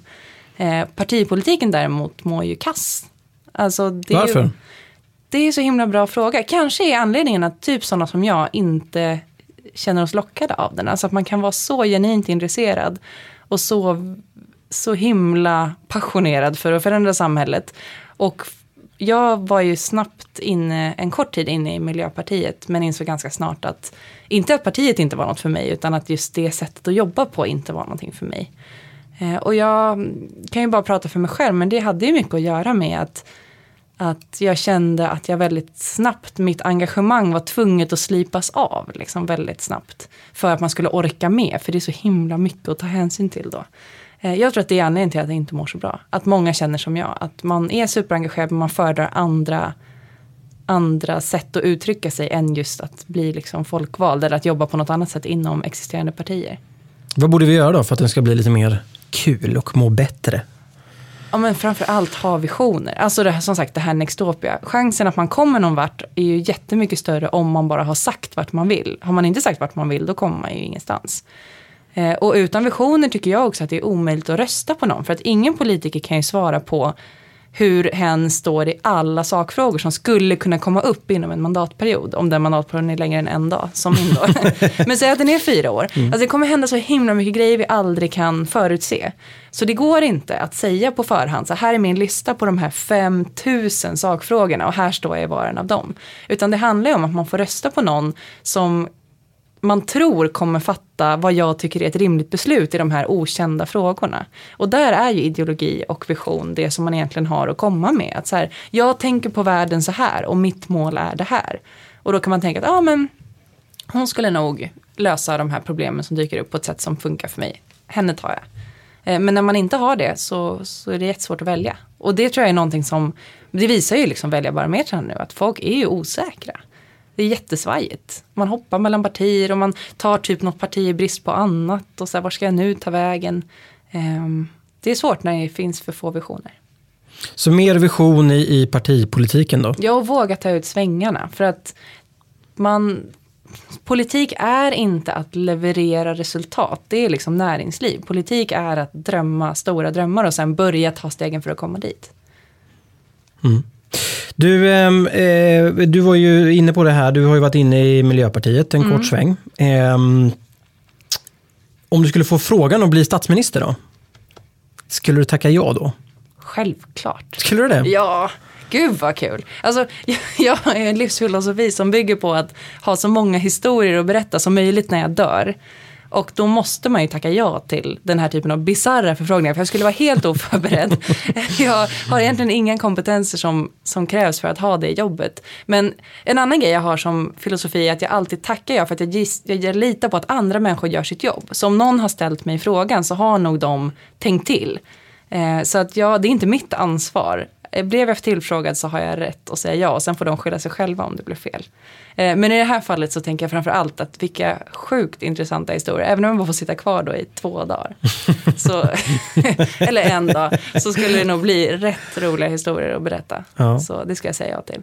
Eh, 0.56 0.84
partipolitiken 0.94 1.70
däremot 1.70 2.24
mår 2.24 2.44
ju 2.44 2.56
kass. 2.56 3.06
Alltså, 3.52 3.90
det 3.90 4.14
är 4.14 4.18
Varför? 4.18 4.42
Ju, 4.42 4.50
det 5.28 5.38
är 5.38 5.52
så 5.52 5.60
himla 5.60 5.86
bra 5.86 6.06
fråga. 6.06 6.42
Kanske 6.42 6.92
är 6.92 6.98
anledningen 6.98 7.44
att 7.44 7.60
typ 7.60 7.84
sådana 7.84 8.06
som 8.06 8.24
jag 8.24 8.48
inte 8.52 9.18
känner 9.74 10.02
oss 10.02 10.14
lockade 10.14 10.54
av 10.54 10.74
den. 10.74 10.88
Alltså 10.88 11.06
att 11.06 11.12
man 11.12 11.24
kan 11.24 11.40
vara 11.40 11.52
så 11.52 11.84
genuint 11.84 12.28
intresserad 12.28 12.98
och 13.38 13.60
så, 13.60 14.14
så 14.70 14.94
himla 14.94 15.74
passionerad 15.88 16.58
för 16.58 16.72
att 16.72 16.82
förändra 16.82 17.14
samhället. 17.14 17.74
Och 18.16 18.42
jag 18.98 19.48
var 19.48 19.60
ju 19.60 19.76
snabbt 19.76 20.38
inne, 20.38 20.92
en 20.92 21.10
kort 21.10 21.34
tid 21.34 21.48
inne 21.48 21.74
i 21.74 21.78
Miljöpartiet, 21.78 22.68
men 22.68 22.82
insåg 22.82 23.06
ganska 23.06 23.30
snart 23.30 23.64
att, 23.64 23.94
inte 24.28 24.54
att 24.54 24.64
partiet 24.64 24.98
inte 24.98 25.16
var 25.16 25.26
något 25.26 25.40
för 25.40 25.48
mig, 25.48 25.68
utan 25.68 25.94
att 25.94 26.10
just 26.10 26.34
det 26.34 26.50
sättet 26.50 26.88
att 26.88 26.94
jobba 26.94 27.26
på 27.26 27.46
inte 27.46 27.72
var 27.72 27.82
någonting 27.82 28.12
för 28.12 28.26
mig. 28.26 28.52
Eh, 29.18 29.36
och 29.36 29.54
jag 29.54 30.08
kan 30.50 30.62
ju 30.62 30.68
bara 30.68 30.82
prata 30.82 31.08
för 31.08 31.18
mig 31.18 31.30
själv, 31.30 31.54
men 31.54 31.68
det 31.68 31.78
hade 31.78 32.06
ju 32.06 32.12
mycket 32.12 32.34
att 32.34 32.40
göra 32.40 32.74
med 32.74 33.00
att 33.00 33.24
att 33.96 34.40
jag 34.40 34.58
kände 34.58 35.08
att 35.08 35.28
jag 35.28 35.36
väldigt 35.36 35.78
snabbt, 35.78 36.38
mitt 36.38 36.62
engagemang 36.62 37.32
var 37.32 37.40
tvunget 37.40 37.92
att 37.92 37.98
slipas 37.98 38.50
av, 38.50 38.90
liksom 38.94 39.26
väldigt 39.26 39.60
snabbt. 39.60 40.08
För 40.32 40.50
att 40.50 40.60
man 40.60 40.70
skulle 40.70 40.88
orka 40.88 41.28
med, 41.28 41.58
för 41.62 41.72
det 41.72 41.78
är 41.78 41.80
så 41.80 41.90
himla 41.90 42.38
mycket 42.38 42.68
att 42.68 42.78
ta 42.78 42.86
hänsyn 42.86 43.28
till 43.28 43.50
då. 43.50 43.64
Eh, 44.20 44.34
Jag 44.34 44.52
tror 44.52 44.60
att 44.60 44.68
det 44.68 44.78
är 44.78 44.84
anledningen 44.84 45.10
till 45.10 45.20
att 45.20 45.28
jag 45.28 45.36
inte 45.36 45.54
mår 45.54 45.66
så 45.66 45.78
bra. 45.78 46.00
Att 46.10 46.24
många 46.24 46.52
känner 46.52 46.78
som 46.78 46.96
jag, 46.96 47.18
att 47.20 47.42
man 47.42 47.70
är 47.70 47.86
superengagerad 47.86 48.50
men 48.50 48.58
man 48.58 48.68
föredrar 48.68 49.10
andra, 49.12 49.72
andra 50.66 51.20
sätt 51.20 51.56
att 51.56 51.62
uttrycka 51.62 52.10
sig 52.10 52.28
än 52.30 52.54
just 52.54 52.80
att 52.80 53.06
bli 53.06 53.32
liksom 53.32 53.64
folkvald 53.64 54.24
eller 54.24 54.36
att 54.36 54.44
jobba 54.44 54.66
på 54.66 54.76
något 54.76 54.90
annat 54.90 55.10
sätt 55.10 55.24
inom 55.24 55.62
existerande 55.62 56.12
partier. 56.12 56.58
Vad 57.16 57.30
borde 57.30 57.46
vi 57.46 57.54
göra 57.54 57.72
då 57.72 57.84
för 57.84 57.94
att 57.94 57.98
den 57.98 58.08
ska 58.08 58.22
bli 58.22 58.34
lite 58.34 58.50
mer 58.50 58.82
kul 59.10 59.56
och 59.56 59.76
må 59.76 59.90
bättre? 59.90 60.40
Ja 61.30 61.38
men 61.38 61.54
framförallt 61.54 62.14
ha 62.14 62.36
visioner. 62.36 62.94
Alltså 62.94 63.22
det 63.24 63.30
här, 63.30 63.40
som 63.40 63.56
sagt 63.56 63.74
det 63.74 63.80
här 63.80 63.94
Nextopia. 63.94 64.58
Chansen 64.62 65.06
att 65.06 65.16
man 65.16 65.28
kommer 65.28 65.60
någon 65.60 65.74
vart 65.74 66.02
är 66.14 66.22
ju 66.22 66.36
jättemycket 66.38 66.98
större 66.98 67.28
om 67.28 67.50
man 67.50 67.68
bara 67.68 67.84
har 67.84 67.94
sagt 67.94 68.36
vart 68.36 68.52
man 68.52 68.68
vill. 68.68 68.98
Har 69.00 69.12
man 69.12 69.24
inte 69.24 69.40
sagt 69.40 69.60
vart 69.60 69.74
man 69.74 69.88
vill 69.88 70.06
då 70.06 70.14
kommer 70.14 70.38
man 70.38 70.52
ju 70.52 70.58
ingenstans. 70.58 71.24
Eh, 71.96 72.14
och 72.14 72.34
utan 72.34 72.64
visioner 72.64 73.08
tycker 73.08 73.30
jag 73.30 73.46
också 73.46 73.64
att 73.64 73.70
det 73.70 73.76
är 73.76 73.84
omöjligt 73.84 74.28
att 74.28 74.38
rösta 74.38 74.74
på 74.74 74.86
någon. 74.86 75.04
För 75.04 75.12
att 75.12 75.20
ingen 75.20 75.56
politiker 75.56 76.00
kan 76.00 76.16
ju 76.16 76.22
svara 76.22 76.60
på 76.60 76.94
hur 77.52 77.90
hen 77.92 78.30
står 78.30 78.68
i 78.68 78.80
alla 78.82 79.24
sakfrågor 79.24 79.78
som 79.78 79.92
skulle 79.92 80.36
kunna 80.36 80.58
komma 80.58 80.80
upp 80.80 81.10
inom 81.10 81.30
en 81.30 81.42
mandatperiod. 81.42 82.14
Om 82.14 82.30
den 82.30 82.42
mandatperioden 82.42 82.90
är 82.90 82.96
längre 82.96 83.18
än 83.18 83.28
en 83.28 83.48
dag, 83.48 83.68
som 83.72 83.94
min 83.94 84.14
då. 84.14 84.26
Men 84.86 84.96
säg 84.96 85.10
att 85.10 85.18
den 85.18 85.28
är 85.28 85.38
fyra 85.38 85.70
år. 85.70 85.86
Mm. 85.92 86.08
Alltså 86.08 86.20
det 86.20 86.26
kommer 86.26 86.46
hända 86.46 86.66
så 86.66 86.76
himla 86.76 87.14
mycket 87.14 87.34
grejer 87.34 87.58
vi 87.58 87.66
aldrig 87.68 88.12
kan 88.12 88.46
förutse. 88.46 89.12
Så 89.50 89.64
det 89.64 89.74
går 89.74 90.02
inte 90.02 90.38
att 90.38 90.54
säga 90.54 90.92
på 90.92 91.04
förhand, 91.04 91.46
så 91.46 91.54
här 91.54 91.74
är 91.74 91.78
min 91.78 91.98
lista 91.98 92.34
på 92.34 92.46
de 92.46 92.58
här 92.58 92.70
5000 92.70 93.96
sakfrågorna 93.96 94.66
och 94.66 94.72
här 94.72 94.92
står 94.92 95.16
jag 95.16 95.24
i 95.24 95.26
var 95.26 95.46
en 95.46 95.58
av 95.58 95.66
dem. 95.66 95.94
Utan 96.28 96.50
det 96.50 96.56
handlar 96.56 96.90
ju 96.90 96.94
om 96.94 97.04
att 97.04 97.14
man 97.14 97.26
får 97.26 97.38
rösta 97.38 97.70
på 97.70 97.80
någon 97.82 98.12
som 98.42 98.88
man 99.66 99.86
tror 99.86 100.28
kommer 100.28 100.60
fatta 100.60 101.16
vad 101.16 101.32
jag 101.32 101.58
tycker 101.58 101.82
är 101.82 101.86
ett 101.86 101.96
rimligt 101.96 102.30
beslut 102.30 102.74
i 102.74 102.78
de 102.78 102.90
här 102.90 103.10
okända 103.10 103.66
frågorna. 103.66 104.26
Och 104.50 104.68
där 104.68 104.92
är 104.92 105.10
ju 105.10 105.22
ideologi 105.22 105.84
och 105.88 106.10
vision 106.10 106.54
det 106.54 106.70
som 106.70 106.84
man 106.84 106.94
egentligen 106.94 107.26
har 107.26 107.48
att 107.48 107.56
komma 107.56 107.92
med. 107.92 108.16
Att 108.16 108.26
så 108.26 108.36
här, 108.36 108.50
jag 108.70 109.00
tänker 109.00 109.30
på 109.30 109.42
världen 109.42 109.82
så 109.82 109.92
här 109.92 110.24
och 110.24 110.36
mitt 110.36 110.68
mål 110.68 110.98
är 110.98 111.16
det 111.16 111.24
här. 111.24 111.60
Och 112.02 112.12
då 112.12 112.20
kan 112.20 112.30
man 112.30 112.40
tänka 112.40 112.60
att 112.60 112.68
ah, 112.68 112.80
men 112.80 113.08
hon 113.86 114.06
skulle 114.06 114.30
nog 114.30 114.72
lösa 114.96 115.38
de 115.38 115.50
här 115.50 115.60
problemen 115.60 116.04
som 116.04 116.16
dyker 116.16 116.38
upp 116.38 116.50
på 116.50 116.56
ett 116.56 116.64
sätt 116.64 116.80
som 116.80 116.96
funkar 116.96 117.28
för 117.28 117.40
mig. 117.40 117.62
Henne 117.86 118.14
tar 118.14 118.28
jag. 118.28 118.42
Eh, 119.14 119.20
men 119.20 119.34
när 119.34 119.42
man 119.42 119.56
inte 119.56 119.76
har 119.76 119.96
det 119.96 120.18
så, 120.18 120.64
så 120.64 120.90
är 120.90 120.98
det 120.98 121.06
jättesvårt 121.06 121.42
att 121.42 121.48
välja. 121.48 121.76
Och 121.98 122.14
det 122.14 122.28
tror 122.30 122.42
jag 122.42 122.48
är 122.48 122.54
någonting 122.54 122.84
som, 122.84 123.12
det 123.50 123.66
visar 123.66 123.96
ju 123.96 124.06
liksom 124.06 124.30
väljarbarometern 124.30 125.04
nu, 125.04 125.14
att 125.14 125.32
folk 125.32 125.58
är 125.58 125.76
ju 125.76 125.86
osäkra. 125.86 126.60
Det 127.16 127.22
är 127.22 127.26
jättesvajigt. 127.26 128.24
Man 128.34 128.48
hoppar 128.48 128.78
mellan 128.78 129.02
partier 129.02 129.52
och 129.52 129.58
man 129.58 129.72
tar 129.96 130.18
typ 130.18 130.42
något 130.42 130.58
parti 130.58 130.78
i 130.78 130.94
brist 130.94 131.24
på 131.24 131.30
annat. 131.30 132.00
Och 132.00 132.08
så 132.08 132.16
här, 132.16 132.22
var 132.22 132.30
ska 132.30 132.44
jag 132.44 132.54
nu 132.54 132.74
ta 132.74 132.90
vägen? 132.90 133.42
Um, 133.92 134.48
det 134.80 134.90
är 134.90 134.94
svårt 134.94 135.22
när 135.22 135.42
det 135.42 135.48
finns 135.48 135.80
för 135.80 135.92
få 135.92 136.10
visioner. 136.10 136.52
Så 137.34 137.50
mer 137.50 137.74
vision 137.74 138.30
i, 138.30 138.62
i 138.62 138.66
partipolitiken 138.66 139.62
då? 139.62 139.74
Ja, 139.78 139.92
och 139.92 140.06
våga 140.06 140.36
ta 140.36 140.50
ut 140.50 140.64
svängarna. 140.64 141.28
För 141.32 141.44
att 141.44 141.74
man, 142.54 143.06
politik 143.84 144.32
är 144.36 144.72
inte 144.72 145.12
att 145.12 145.36
leverera 145.36 146.14
resultat. 146.14 146.82
Det 146.88 147.04
är 147.04 147.08
liksom 147.08 147.36
näringsliv. 147.36 148.02
Politik 148.06 148.52
är 148.52 148.76
att 148.76 148.92
drömma 148.92 149.54
stora 149.54 149.90
drömmar 149.90 150.24
och 150.24 150.34
sen 150.34 150.54
börja 150.54 150.92
ta 150.92 151.10
stegen 151.10 151.42
för 151.42 151.50
att 151.50 151.58
komma 151.58 151.78
dit. 151.78 152.12
Mm. 153.44 153.62
Du, 154.34 154.72
ehm, 154.72 155.06
eh, 155.06 155.64
du 155.86 156.00
var 156.00 156.14
ju 156.14 156.54
inne 156.54 156.72
på 156.72 156.84
det 156.84 156.90
här, 156.90 157.12
du 157.12 157.24
har 157.24 157.34
ju 157.34 157.40
varit 157.40 157.54
inne 157.54 157.86
i 157.86 158.02
Miljöpartiet 158.02 158.74
en 158.74 158.82
mm. 158.82 158.96
kort 158.96 159.06
sväng. 159.06 159.36
Eh, 159.58 159.94
om 161.88 162.02
du 162.02 162.08
skulle 162.08 162.24
få 162.24 162.38
frågan 162.38 162.82
att 162.82 162.90
bli 162.90 163.04
statsminister 163.04 163.60
då? 163.60 163.74
Skulle 164.88 165.20
du 165.20 165.24
tacka 165.24 165.50
ja 165.50 165.72
då? 165.72 165.92
Självklart. 166.38 167.36
Skulle 167.36 167.62
du 167.62 167.68
det? 167.68 167.82
Ja, 167.88 168.30
gud 168.70 168.98
vad 168.98 169.16
kul. 169.16 169.44
Alltså, 169.62 169.86
jag, 170.04 170.18
jag 170.38 170.56
har 170.56 170.74
en 170.74 170.98
livsfilosofi 170.98 171.70
som 171.70 171.90
bygger 171.90 172.16
på 172.16 172.34
att 172.34 172.54
ha 172.82 172.96
så 172.96 173.08
många 173.08 173.38
historier 173.38 173.98
att 173.98 174.06
berätta 174.06 174.38
som 174.38 174.54
möjligt 174.54 174.90
när 174.90 175.00
jag 175.00 175.10
dör. 175.10 175.54
Och 176.08 176.32
då 176.34 176.46
måste 176.46 176.88
man 176.88 177.02
ju 177.02 177.08
tacka 177.08 177.30
ja 177.30 177.58
till 177.58 177.98
den 178.02 178.18
här 178.18 178.28
typen 178.28 178.50
av 178.50 178.58
bisarra 178.58 179.16
förfrågningar. 179.16 179.54
För 179.54 179.60
jag 179.60 179.68
skulle 179.68 179.84
vara 179.84 179.94
helt 179.94 180.24
oförberedd. 180.24 180.96
jag 181.58 181.88
har 182.10 182.20
egentligen 182.20 182.50
inga 182.50 182.78
kompetenser 182.78 183.38
som, 183.38 183.72
som 183.84 184.06
krävs 184.06 184.40
för 184.40 184.48
att 184.48 184.58
ha 184.58 184.76
det 184.76 184.90
jobbet. 184.90 185.42
Men 185.66 185.94
en 186.24 186.38
annan 186.38 186.60
grej 186.60 186.70
jag 186.70 186.80
har 186.80 186.96
som 186.96 187.34
filosofi 187.38 187.88
är 187.88 187.92
att 187.92 188.02
jag 188.02 188.10
alltid 188.10 188.42
tackar 188.42 188.74
ja 188.74 188.86
för 188.86 188.94
att 188.94 189.00
jag, 189.00 189.10
gis, 189.10 189.42
jag 189.44 189.76
litar 189.76 190.08
på 190.08 190.16
att 190.16 190.30
andra 190.30 190.60
människor 190.60 190.90
gör 190.90 191.02
sitt 191.02 191.24
jobb. 191.24 191.48
Så 191.50 191.66
om 191.66 191.78
någon 191.78 192.00
har 192.00 192.08
ställt 192.08 192.44
mig 192.44 192.58
frågan 192.58 193.04
så 193.04 193.14
har 193.14 193.38
nog 193.38 193.58
de 193.58 193.92
tänkt 194.18 194.46
till. 194.46 194.78
Eh, 195.28 195.62
så 195.62 195.78
att 195.78 195.96
ja, 195.96 196.18
det 196.18 196.28
är 196.28 196.30
inte 196.30 196.46
mitt 196.46 196.74
ansvar. 196.74 197.48
Eh, 197.72 197.84
blev 197.84 198.08
jag 198.08 198.22
tillfrågad 198.22 198.76
så 198.76 198.88
har 198.88 199.00
jag 199.00 199.20
rätt 199.20 199.50
att 199.50 199.58
säga 199.58 199.74
ja 199.74 199.90
och 199.90 200.02
sen 200.02 200.14
får 200.14 200.24
de 200.24 200.36
skylla 200.36 200.58
sig 200.58 200.70
själva 200.70 201.04
om 201.04 201.16
det 201.16 201.22
blir 201.22 201.36
fel. 201.36 201.66
Eh, 202.16 202.36
men 202.36 202.52
i 202.52 202.58
det 202.58 202.64
här 202.64 202.80
fallet 202.80 203.12
så 203.12 203.20
tänker 203.20 203.44
jag 203.44 203.50
framför 203.50 203.70
allt 203.70 204.00
att 204.00 204.22
vilka 204.22 204.58
sjukt 204.72 205.22
intressanta 205.22 205.72
historier, 205.72 206.06
även 206.06 206.24
om 206.24 206.28
man 206.28 206.38
bara 206.38 206.46
får 206.46 206.52
sitta 206.52 206.74
kvar 206.74 207.02
då 207.02 207.14
i 207.14 207.24
två 207.34 207.64
dagar. 207.64 207.96
Så, 208.56 208.88
eller 209.84 210.02
en 210.02 210.26
dag, 210.26 210.58
så 210.74 210.92
skulle 210.92 211.18
det 211.18 211.24
nog 211.24 211.40
bli 211.40 211.76
rätt 211.76 212.18
roliga 212.18 212.48
historier 212.48 212.94
att 212.94 213.02
berätta. 213.02 213.44
Ja. 213.56 213.78
Så 213.78 214.04
det 214.04 214.16
ska 214.16 214.28
jag 214.28 214.34
säga 214.34 214.50
ja 214.50 214.62
till. 214.62 214.82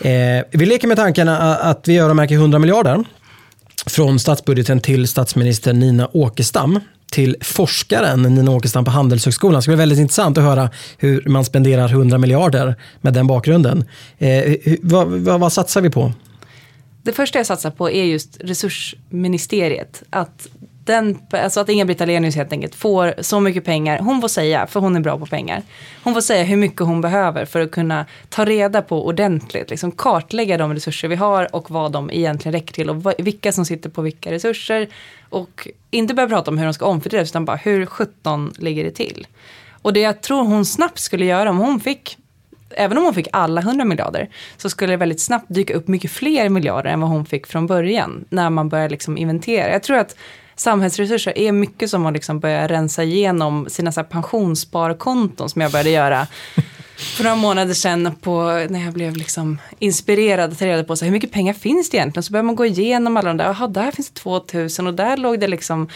Eh, 0.00 0.44
vi 0.50 0.66
leker 0.66 0.88
med 0.88 0.96
tanken 0.96 1.28
att 1.28 1.88
vi 1.88 1.98
öronmärker 1.98 2.34
100 2.34 2.58
miljarder 2.58 3.04
från 3.86 4.18
statsbudgeten 4.18 4.80
till 4.80 5.08
statsminister 5.08 5.72
Nina 5.72 6.08
Åkestam 6.12 6.80
till 7.14 7.36
forskaren 7.40 8.22
Nina 8.22 8.50
Åkestam 8.50 8.84
på 8.84 8.90
Handelshögskolan. 8.90 9.54
Det 9.54 9.62
ska 9.62 9.70
bli 9.70 9.76
väldigt 9.76 9.98
intressant 9.98 10.38
att 10.38 10.44
höra 10.44 10.70
hur 10.98 11.28
man 11.28 11.44
spenderar 11.44 11.88
100 11.88 12.18
miljarder 12.18 12.74
med 13.00 13.14
den 13.14 13.26
bakgrunden. 13.26 13.84
Eh, 14.18 14.54
vad, 14.82 15.08
vad, 15.08 15.40
vad 15.40 15.52
satsar 15.52 15.80
vi 15.80 15.90
på? 15.90 16.12
Det 17.02 17.12
första 17.12 17.38
jag 17.38 17.46
satsar 17.46 17.70
på 17.70 17.90
är 17.90 18.04
just 18.04 18.36
resursministeriet. 18.40 20.02
Att, 20.10 20.48
den, 20.84 21.18
alltså 21.30 21.60
att 21.60 21.68
Inga-Britt 21.68 22.00
Ahlenius 22.00 22.36
helt 22.36 22.52
enkelt 22.52 22.74
får 22.74 23.14
så 23.20 23.40
mycket 23.40 23.64
pengar. 23.64 23.98
Hon 23.98 24.20
får 24.20 24.28
säga, 24.28 24.66
för 24.66 24.80
hon 24.80 24.96
är 24.96 25.00
bra 25.00 25.18
på 25.18 25.26
pengar. 25.26 25.62
Hon 26.02 26.14
får 26.14 26.20
säga 26.20 26.44
hur 26.44 26.56
mycket 26.56 26.80
hon 26.80 27.00
behöver 27.00 27.44
för 27.44 27.60
att 27.60 27.70
kunna 27.70 28.06
ta 28.28 28.44
reda 28.44 28.82
på 28.82 29.06
ordentligt. 29.06 29.70
Liksom 29.70 29.92
kartlägga 29.92 30.58
de 30.58 30.74
resurser 30.74 31.08
vi 31.08 31.16
har 31.16 31.54
och 31.54 31.70
vad 31.70 31.92
de 31.92 32.10
egentligen 32.10 32.52
räcker 32.52 32.74
till. 32.74 32.90
Och 32.90 33.14
vilka 33.18 33.52
som 33.52 33.64
sitter 33.64 33.90
på 33.90 34.02
vilka 34.02 34.30
resurser. 34.30 34.88
Och 35.28 35.68
inte 35.90 36.14
börja 36.14 36.28
prata 36.28 36.50
om 36.50 36.58
hur 36.58 36.64
de 36.64 36.74
ska 36.74 36.86
omfördelas 36.86 37.30
utan 37.30 37.44
bara 37.44 37.56
hur 37.56 37.86
17 37.86 38.52
ligger 38.58 38.84
det 38.84 38.90
till. 38.90 39.26
Och 39.82 39.92
det 39.92 40.00
jag 40.00 40.20
tror 40.20 40.44
hon 40.44 40.64
snabbt 40.64 40.98
skulle 40.98 41.24
göra 41.24 41.50
om 41.50 41.58
hon 41.58 41.80
fick 41.80 42.18
även 42.76 42.98
om 42.98 43.04
hon 43.04 43.14
fick 43.14 43.28
alla 43.32 43.60
100 43.60 43.84
miljarder, 43.84 44.28
så 44.56 44.70
skulle 44.70 44.92
det 44.92 44.96
väldigt 44.96 45.20
snabbt 45.20 45.46
dyka 45.48 45.74
upp 45.74 45.88
mycket 45.88 46.10
fler 46.10 46.48
miljarder 46.48 46.90
än 46.90 47.00
vad 47.00 47.10
hon 47.10 47.26
fick 47.26 47.46
från 47.46 47.66
början, 47.66 48.24
när 48.28 48.50
man 48.50 48.68
börjar 48.68 48.88
liksom 48.88 49.18
inventera. 49.18 49.72
Jag 49.72 49.82
tror 49.82 49.98
att 49.98 50.16
samhällsresurser 50.56 51.38
är 51.38 51.52
mycket 51.52 51.90
som 51.90 52.06
att 52.06 52.12
liksom 52.12 52.40
börja 52.40 52.68
rensa 52.68 53.02
igenom 53.02 53.66
sina 53.68 53.92
så 53.92 54.00
här 54.00 54.08
pensionssparkonton 54.08 55.48
som 55.48 55.60
jag 55.60 55.72
började 55.72 55.90
göra 55.90 56.26
för 56.96 57.24
några 57.24 57.36
månader 57.36 57.74
sedan 57.74 58.14
på, 58.20 58.66
när 58.68 58.84
jag 58.84 58.92
blev 58.92 59.16
liksom 59.16 59.58
inspirerad 59.78 60.52
att 60.52 60.58
ta 60.58 60.66
reda 60.66 60.84
på 60.84 60.96
så 60.96 61.04
här, 61.04 61.10
hur 61.10 61.12
mycket 61.12 61.32
pengar 61.32 61.54
finns 61.54 61.90
det 61.90 61.96
egentligen. 61.96 62.22
Så 62.22 62.32
börjar 62.32 62.44
man 62.44 62.56
gå 62.56 62.66
igenom 62.66 63.16
alla 63.16 63.28
de 63.28 63.36
där, 63.36 63.44
jaha 63.44 63.68
där 63.68 63.90
finns 63.90 64.10
det 64.10 64.20
2000 64.20 64.86
och 64.86 64.94
där 64.94 65.16
låg 65.16 65.40
det 65.40 65.46
liksom 65.46 65.88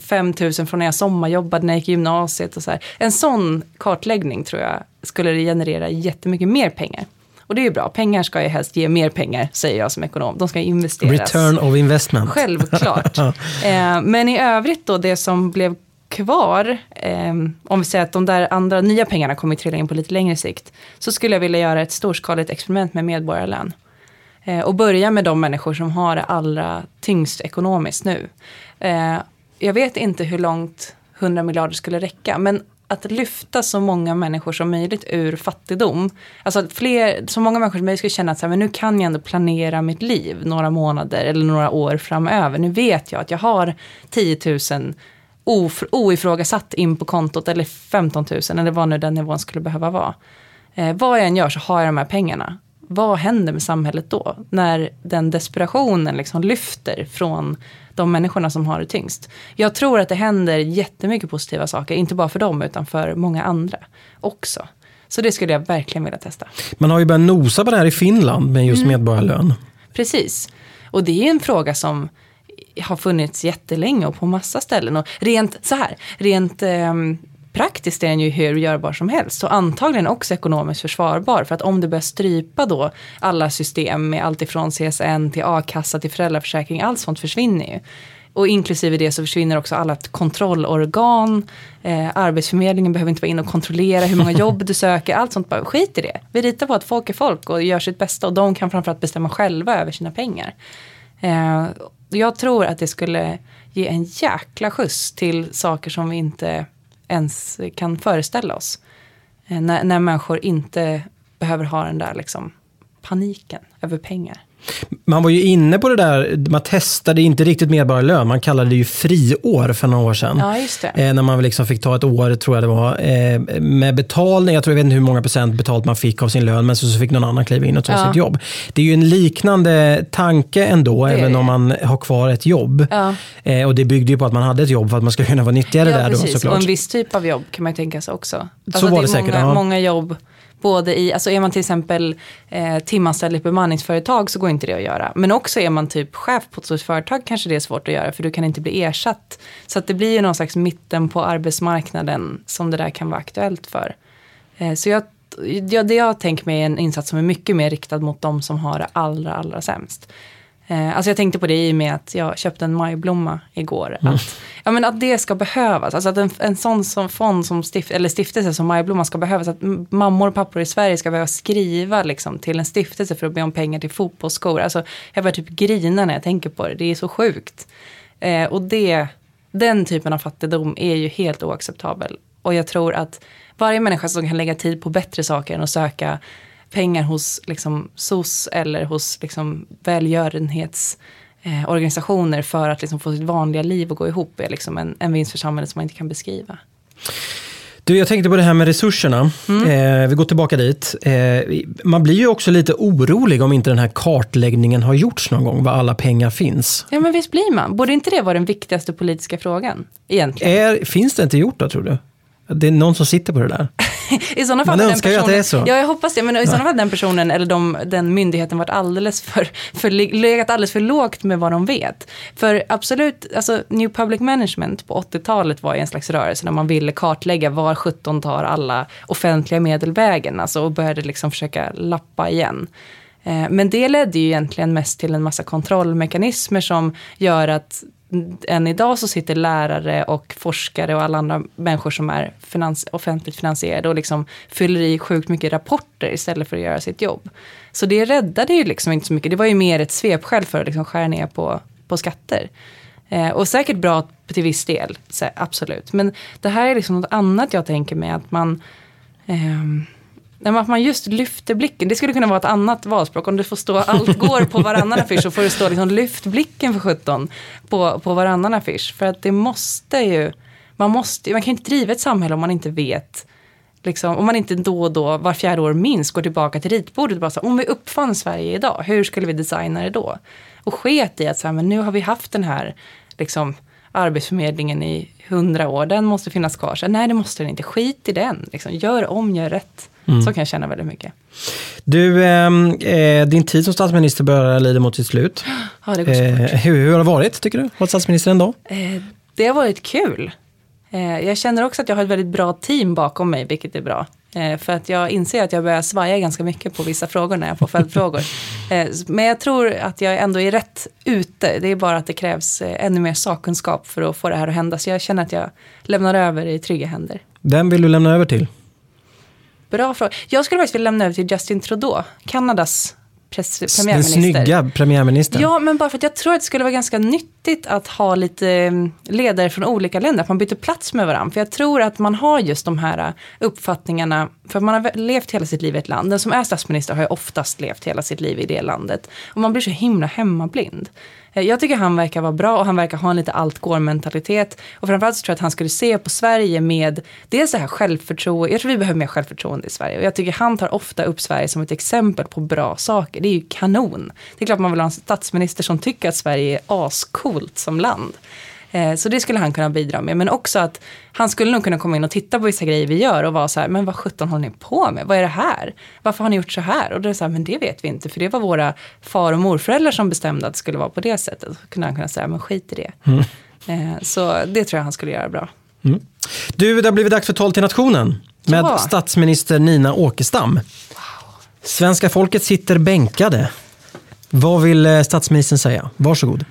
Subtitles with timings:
[0.00, 2.84] 5000 från när jag sommarjobbade när jag gick i gymnasiet och så här.
[2.98, 7.04] En sån kartläggning tror jag skulle generera jättemycket mer pengar.
[7.52, 10.04] Och det är ju bra, pengar ska ju helst ge mer pengar, säger jag som
[10.04, 10.38] ekonom.
[10.38, 11.34] De ska investeras.
[11.34, 12.30] Return of investment.
[12.30, 13.18] Självklart.
[13.64, 15.74] eh, men i övrigt då, det som blev
[16.08, 17.34] kvar, eh,
[17.68, 20.36] om vi säger att de där andra nya pengarna kommer trilla in på lite längre
[20.36, 23.72] sikt, så skulle jag vilja göra ett storskaligt experiment med medborgarlön.
[24.44, 28.28] Eh, och börja med de människor som har det allra tyngst ekonomiskt nu.
[28.78, 29.16] Eh,
[29.58, 32.62] jag vet inte hur långt 100 miljarder skulle räcka, men
[32.92, 36.10] att lyfta så många människor som möjligt ur fattigdom.
[36.42, 38.68] Alltså att fler, så många människor som möjligt skulle känna att så här, men nu
[38.68, 42.58] kan jag ändå planera mitt liv några månader eller några år framöver.
[42.58, 43.74] Nu vet jag att jag har
[44.10, 44.38] 10
[44.70, 44.94] 000
[45.90, 50.14] oifrågasatt in på kontot eller 15 000 eller vad nu den nivån skulle behöva vara.
[50.74, 52.58] Eh, vad jag än gör så har jag de här pengarna.
[52.80, 54.36] Vad händer med samhället då?
[54.50, 57.56] När den desperationen liksom lyfter från
[57.94, 59.30] de människorna som har det tyngst.
[59.56, 63.42] Jag tror att det händer jättemycket positiva saker, inte bara för dem utan för många
[63.42, 63.78] andra
[64.20, 64.68] också.
[65.08, 66.46] Så det skulle jag verkligen vilja testa.
[66.78, 68.88] Man har ju börjat nosa på det här i Finland med just mm.
[68.88, 69.54] medborgarlön.
[69.92, 70.48] Precis.
[70.90, 72.08] Och det är en fråga som
[72.80, 74.96] har funnits jättelänge och på massa ställen.
[74.96, 76.94] Och rent så här, rent eh,
[77.52, 79.44] praktiskt är den ju hur görbar som helst.
[79.44, 81.44] Och antagligen också ekonomiskt försvarbar.
[81.44, 82.90] För att om du börjar strypa då
[83.20, 86.80] alla system med allt ifrån CSN till a-kassa till föräldraförsäkring.
[86.80, 87.80] Allt sånt försvinner ju.
[88.32, 91.46] Och inklusive det så försvinner också alla kontrollorgan.
[91.82, 95.14] Eh, Arbetsförmedlingen behöver inte vara inne och kontrollera hur många jobb du söker.
[95.14, 96.20] Allt sånt, bara skit i det.
[96.32, 98.26] Vi litar på att folk är folk och gör sitt bästa.
[98.26, 100.54] Och de kan framförallt bestämma själva över sina pengar.
[101.20, 101.66] Eh,
[102.08, 103.38] jag tror att det skulle
[103.72, 106.66] ge en jäkla skjuts till saker som vi inte
[107.12, 108.78] ens kan föreställa oss.
[109.46, 111.02] Eh, när, när människor inte
[111.38, 112.52] behöver ha den där liksom,
[113.02, 114.40] paniken över pengar.
[115.06, 118.76] Man var ju inne på det där, man testade inte riktigt medborgarlön, man kallade det
[118.76, 120.36] ju friår för några år sedan.
[120.38, 120.88] Ja, just det.
[120.88, 124.54] Eh, när man liksom fick ta ett år, tror jag det var, eh, med betalning.
[124.54, 126.76] Jag tror jag vet inte hur många procent betalt man fick av sin lön, men
[126.76, 128.06] så, så fick någon annan kliva in och ta Ja.
[128.06, 128.38] sitt jobb.
[128.72, 131.38] Det är ju en liknande tanke ändå, är även det.
[131.38, 132.86] om man har kvar ett jobb.
[132.90, 133.14] Ja.
[133.42, 135.28] Eh, och det byggde ju på att man hade ett jobb för att man skulle
[135.28, 136.32] kunna vara nyttigare Ja, där då precis.
[136.32, 136.54] såklart.
[136.54, 138.48] Och en viss typ av jobb kan man ju tänka sig också.
[138.74, 139.54] Så var är det säkert, många, ja.
[139.54, 140.16] många jobb,
[140.62, 142.14] både i, alltså är man till exempel
[142.48, 145.12] eh, timanställd i ett bemanningsföretag så går inte det att göra.
[145.14, 147.94] Men också är man typ chef på ett stort företag kanske det är svårt att
[147.94, 149.38] göra för du kan inte bli ersatt.
[149.66, 153.20] Så att det blir ju någon slags mitten på arbetsmarknaden som det där kan vara
[153.20, 153.96] aktuellt för.
[154.58, 155.02] Eh, så jag,
[155.68, 158.42] ja, det jag tänker mig är en insats som är mycket mer riktad mot de
[158.42, 160.12] som har det allra, allra sämst.
[160.72, 163.98] Eh, alltså jag tänkte på det i och med att jag köpte en majblomma igår.
[164.00, 165.94] Att, ja, men att det ska behövas.
[165.94, 169.48] Alltså att en, en sån som fond som stift, eller stiftelse som majblomma ska behövas.
[169.48, 173.32] Att mammor och pappor i Sverige ska behöva skriva liksom, till en stiftelse för att
[173.32, 174.60] be om pengar till fotbollsskor.
[174.60, 176.74] Alltså, jag börjar typ grina när jag tänker på det.
[176.74, 177.68] Det är så sjukt.
[178.20, 179.06] Eh, och det,
[179.50, 182.18] den typen av fattigdom är ju helt oacceptabel.
[182.42, 183.24] Och jag tror att
[183.58, 186.18] varje människa som kan lägga tid på bättre saker än att söka
[186.72, 193.62] pengar hos liksom, SOS eller hos liksom, välgörenhetsorganisationer eh, för att liksom, få sitt vanliga
[193.62, 196.08] liv att gå ihop är liksom, en, en vinst för samhället som man inte kan
[196.08, 196.58] beskriva.
[197.84, 199.30] Du, jag tänkte på det här med resurserna.
[199.48, 200.02] Mm.
[200.02, 200.94] Eh, vi går tillbaka dit.
[201.02, 201.12] Eh,
[201.84, 205.64] man blir ju också lite orolig om inte den här kartläggningen har gjorts någon gång,
[205.64, 206.86] var alla pengar finns.
[206.90, 207.76] Ja men visst blir man.
[207.76, 209.86] Borde inte det vara den viktigaste politiska frågan?
[210.08, 210.52] Egentligen.
[210.52, 211.98] Är, finns det inte gjort då, tror du?
[212.54, 213.68] Det är någon som sitter på det där.
[214.36, 215.64] I sådana fall Man önskar ju att personen, det är så.
[215.66, 216.22] Ja, jag hoppas det.
[216.22, 220.50] Men i sådana fall den personen eller de, den myndigheten varit alldeles för, för, legat
[220.50, 222.10] alldeles för lågt med vad de vet.
[222.36, 226.66] För absolut, alltså New Public Management på 80-talet var ju en slags rörelse när man
[226.66, 230.40] ville kartlägga var 17 tar alla offentliga medel vägen.
[230.40, 232.66] Alltså och började liksom försöka lappa igen.
[233.24, 237.84] Eh, Men det ledde ju egentligen mest till en massa kontrollmekanismer som gör att
[238.48, 243.36] än idag så sitter lärare och forskare och alla andra människor som är finans, offentligt
[243.36, 247.30] finansierade och liksom fyller i sjukt mycket rapporter istället för att göra sitt jobb.
[247.72, 249.30] Så det räddade ju liksom inte så mycket.
[249.30, 252.50] Det var ju mer ett svepskäl för att liksom skära ner på, på skatter.
[253.08, 254.98] Eh, och säkert bra till viss del,
[255.34, 255.92] absolut.
[255.92, 258.62] Men det här är liksom något annat jag tänker mig att man
[259.26, 259.36] eh,
[260.42, 261.88] Nej, men att man just lyfter blicken.
[261.88, 263.28] Det skulle kunna vara ett annat valspråk.
[263.28, 266.26] Om du får stå allt går på varannan affisch så får det stå liksom lyft
[266.26, 267.28] blicken för 17
[267.68, 268.94] på, på varannan affisch.
[268.98, 270.32] För att det måste ju,
[270.76, 273.26] man måste, man kan ju inte driva ett samhälle om man inte vet
[273.84, 277.16] Liksom, om man inte då och då, var fjärde år minst, går tillbaka till ritbordet
[277.16, 280.18] och bara så om vi uppfann Sverige idag, hur skulle vi designa det då?
[280.64, 282.74] Och sket i att så här, men nu har vi haft den här
[283.18, 283.54] liksom,
[283.92, 286.74] arbetsförmedlingen i hundra år, den måste finnas kvar.
[286.74, 288.48] Så, nej, det måste den inte, skit i den.
[288.52, 289.90] Liksom, gör om, gör rätt.
[290.06, 291.12] Så kan jag känna väldigt mycket.
[291.84, 295.44] Du, ehm, eh, din tid som statsminister börjar lida mot sitt slut.
[295.86, 298.54] Ja, det går så Eh, hur, hur har det varit, tycker du, vara statsminister ändå?
[298.64, 298.78] Eh,
[299.34, 300.30] det har varit kul.
[300.90, 303.80] Eh, jag känner också att jag har ett väldigt bra team bakom mig, vilket är
[303.82, 304.06] bra.
[304.34, 307.48] Eh, för att jag inser att jag börjar svaja ganska mycket på vissa frågor när
[307.48, 308.20] jag får följdfrågor.
[308.70, 311.58] Eh, men jag tror att jag ändå är rätt ute.
[311.58, 314.54] Det är bara att det krävs ännu mer sakkunskap för att få det här att
[314.54, 314.78] hända.
[314.78, 315.50] Så jag känner att jag
[315.82, 317.20] lämnar över i trygga händer.
[317.40, 318.46] Vem vill du lämna över till?
[319.72, 320.10] Bra fråga.
[320.28, 322.96] Jag skulle faktiskt vilja lämna över till Justin Trudeau, Kanadas
[323.30, 324.20] press- Den premiärminister.
[324.20, 325.42] snygga premiärministern.
[325.42, 328.14] Ja, men bara för att jag tror att det skulle vara ganska nyttigt att ha
[328.14, 328.72] lite eh,
[329.04, 331.32] ledare från olika länder, att man byter plats med varandra.
[331.32, 335.30] För jag tror att man har just de här eh, uppfattningarna, för man har levt
[335.30, 336.10] hela sitt liv i ett land.
[336.10, 339.10] Den som är statsminister har ju oftast levt hela sitt liv i det landet.
[339.28, 340.88] Och man blir så himla hemmablind.
[341.32, 343.78] Eh, jag tycker han verkar vara bra och han verkar ha en lite allt går
[343.78, 344.60] mentalitet.
[344.74, 347.66] Och framförallt så tror jag att han skulle se på Sverige med dels det här
[347.66, 348.52] självförtroende.
[348.52, 349.98] Jag tror vi behöver mer självförtroende i Sverige.
[349.98, 353.20] Och jag tycker han tar ofta upp Sverige som ett exempel på bra saker.
[353.20, 354.12] Det är ju kanon.
[354.38, 357.80] Det är klart man vill ha en statsminister som tycker att Sverige är ascoolt som
[357.80, 358.14] land.
[358.74, 360.16] Eh, Så det skulle han kunna bidra med.
[360.16, 360.80] Men också att
[361.12, 363.48] han skulle nog kunna komma in och titta på vissa grejer vi gör och vara
[363.48, 365.06] så här, men vad sjutton håller ni på med?
[365.06, 365.74] Vad är det här?
[366.02, 366.92] Varför har ni gjort så här?
[366.92, 368.74] Och då är det så här, men det vet vi inte, för det var våra
[369.02, 371.48] far och morföräldrar som bestämde att det skulle vara på det sättet.
[371.48, 372.92] Så kunde han kunna säga, men skit i det.
[373.72, 375.48] Eh, Så det tror jag han skulle göra bra.
[376.56, 378.14] Du, det har blivit dags för Tal till nationen
[378.46, 378.78] med Ja.
[378.78, 380.60] statsminister Nina Åkestam.
[381.62, 383.50] Svenska folket sitter bänkade.
[384.30, 385.90] Vad vill eh, statsministern säga?
[385.96, 386.44] Varsågod.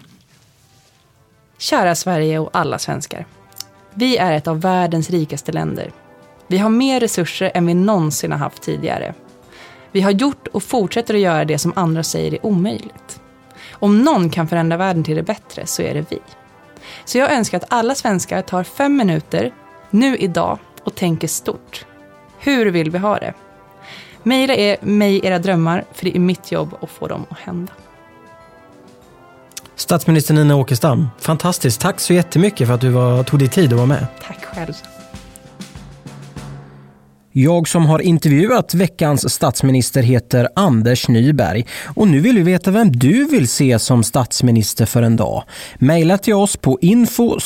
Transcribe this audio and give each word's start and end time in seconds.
Kära 1.62 1.96
Sverige 1.96 2.40
och 2.40 2.50
alla 2.54 2.80
svenskar. 2.80 3.26
Vi 3.94 4.18
är 4.18 4.34
ett 4.34 4.48
av 4.48 4.62
världens 4.62 5.10
rikaste 5.10 5.52
länder. 5.52 5.92
Vi 6.48 6.58
har 6.58 6.70
mer 6.70 7.00
resurser 7.00 7.52
än 7.54 7.66
vi 7.66 7.74
någonsin 7.74 8.32
har 8.32 8.40
haft 8.40 8.62
tidigare. 8.62 9.14
Vi 9.92 10.02
har 10.02 10.12
gjort 10.12 10.48
och 10.48 10.64
fortsätter 10.64 11.14
att 11.14 11.20
göra 11.20 11.46
det 11.46 11.58
som 11.58 11.74
andra 11.76 12.04
säger 12.04 12.34
är 12.34 12.46
omöjligt. 12.46 13.22
Om 13.72 14.02
någon 14.02 14.30
kan 14.30 14.48
förändra 14.48 14.78
världen 14.78 15.04
till 15.04 15.16
det 15.16 15.24
bättre 15.24 15.66
så 15.66 15.82
är 15.82 15.94
det 15.94 16.12
vi. 16.12 16.20
Så 17.06 17.18
jag 17.18 17.32
önskar 17.32 17.58
att 17.58 17.74
alla 17.74 17.96
svenskar 17.96 18.42
tar 18.42 18.64
fem 18.64 18.98
minuter, 18.98 19.54
nu 19.90 20.18
idag, 20.18 20.60
och 20.84 20.96
tänker 20.96 21.28
stort. 21.28 21.86
Hur 22.40 22.66
vill 22.66 22.92
vi 22.92 22.98
ha 22.98 23.20
det? 23.20 23.34
Mejla 24.24 24.56
er, 24.56 24.78
mig 24.82 25.26
era 25.26 25.40
drömmar, 25.40 25.86
för 25.94 26.06
det 26.06 26.18
är 26.18 26.20
mitt 26.20 26.52
jobb 26.52 26.76
att 26.82 26.90
få 26.90 27.08
dem 27.08 27.26
att 27.30 27.40
hända. 27.40 27.74
Statsminister 29.82 30.34
Nina 30.34 30.56
Åkestam, 30.56 31.10
fantastiskt. 31.20 31.82
Tack 31.82 32.00
så 32.00 32.14
jättemycket 32.14 32.68
för 32.68 32.74
att 32.74 32.82
du 32.82 32.90
var, 32.90 33.24
tog 33.24 33.40
dig 33.40 33.48
tid 33.48 33.66
att 33.74 33.78
vara 33.78 33.86
med. 33.86 34.08
Tack 34.28 34.46
själv. 34.46 34.74
Jag 37.34 37.68
som 37.68 37.86
har 37.86 38.00
intervjuat 38.00 38.74
veckans 38.74 39.34
statsminister 39.34 40.02
heter 40.02 40.48
Anders 40.56 41.08
Nyberg 41.08 41.66
och 41.86 42.08
nu 42.08 42.20
vill 42.20 42.36
vi 42.36 42.44
veta 42.44 42.72
vem 42.72 42.92
du 42.92 43.26
vill 43.26 43.48
se 43.48 43.80
som 43.80 44.04
statsminister 44.04 44.86
för 44.86 45.04
en 45.04 45.16
dag. 45.16 45.44
Maila 45.80 46.18
till 46.18 46.34
oss 46.34 46.58
på 46.58 46.78
info 46.82 47.40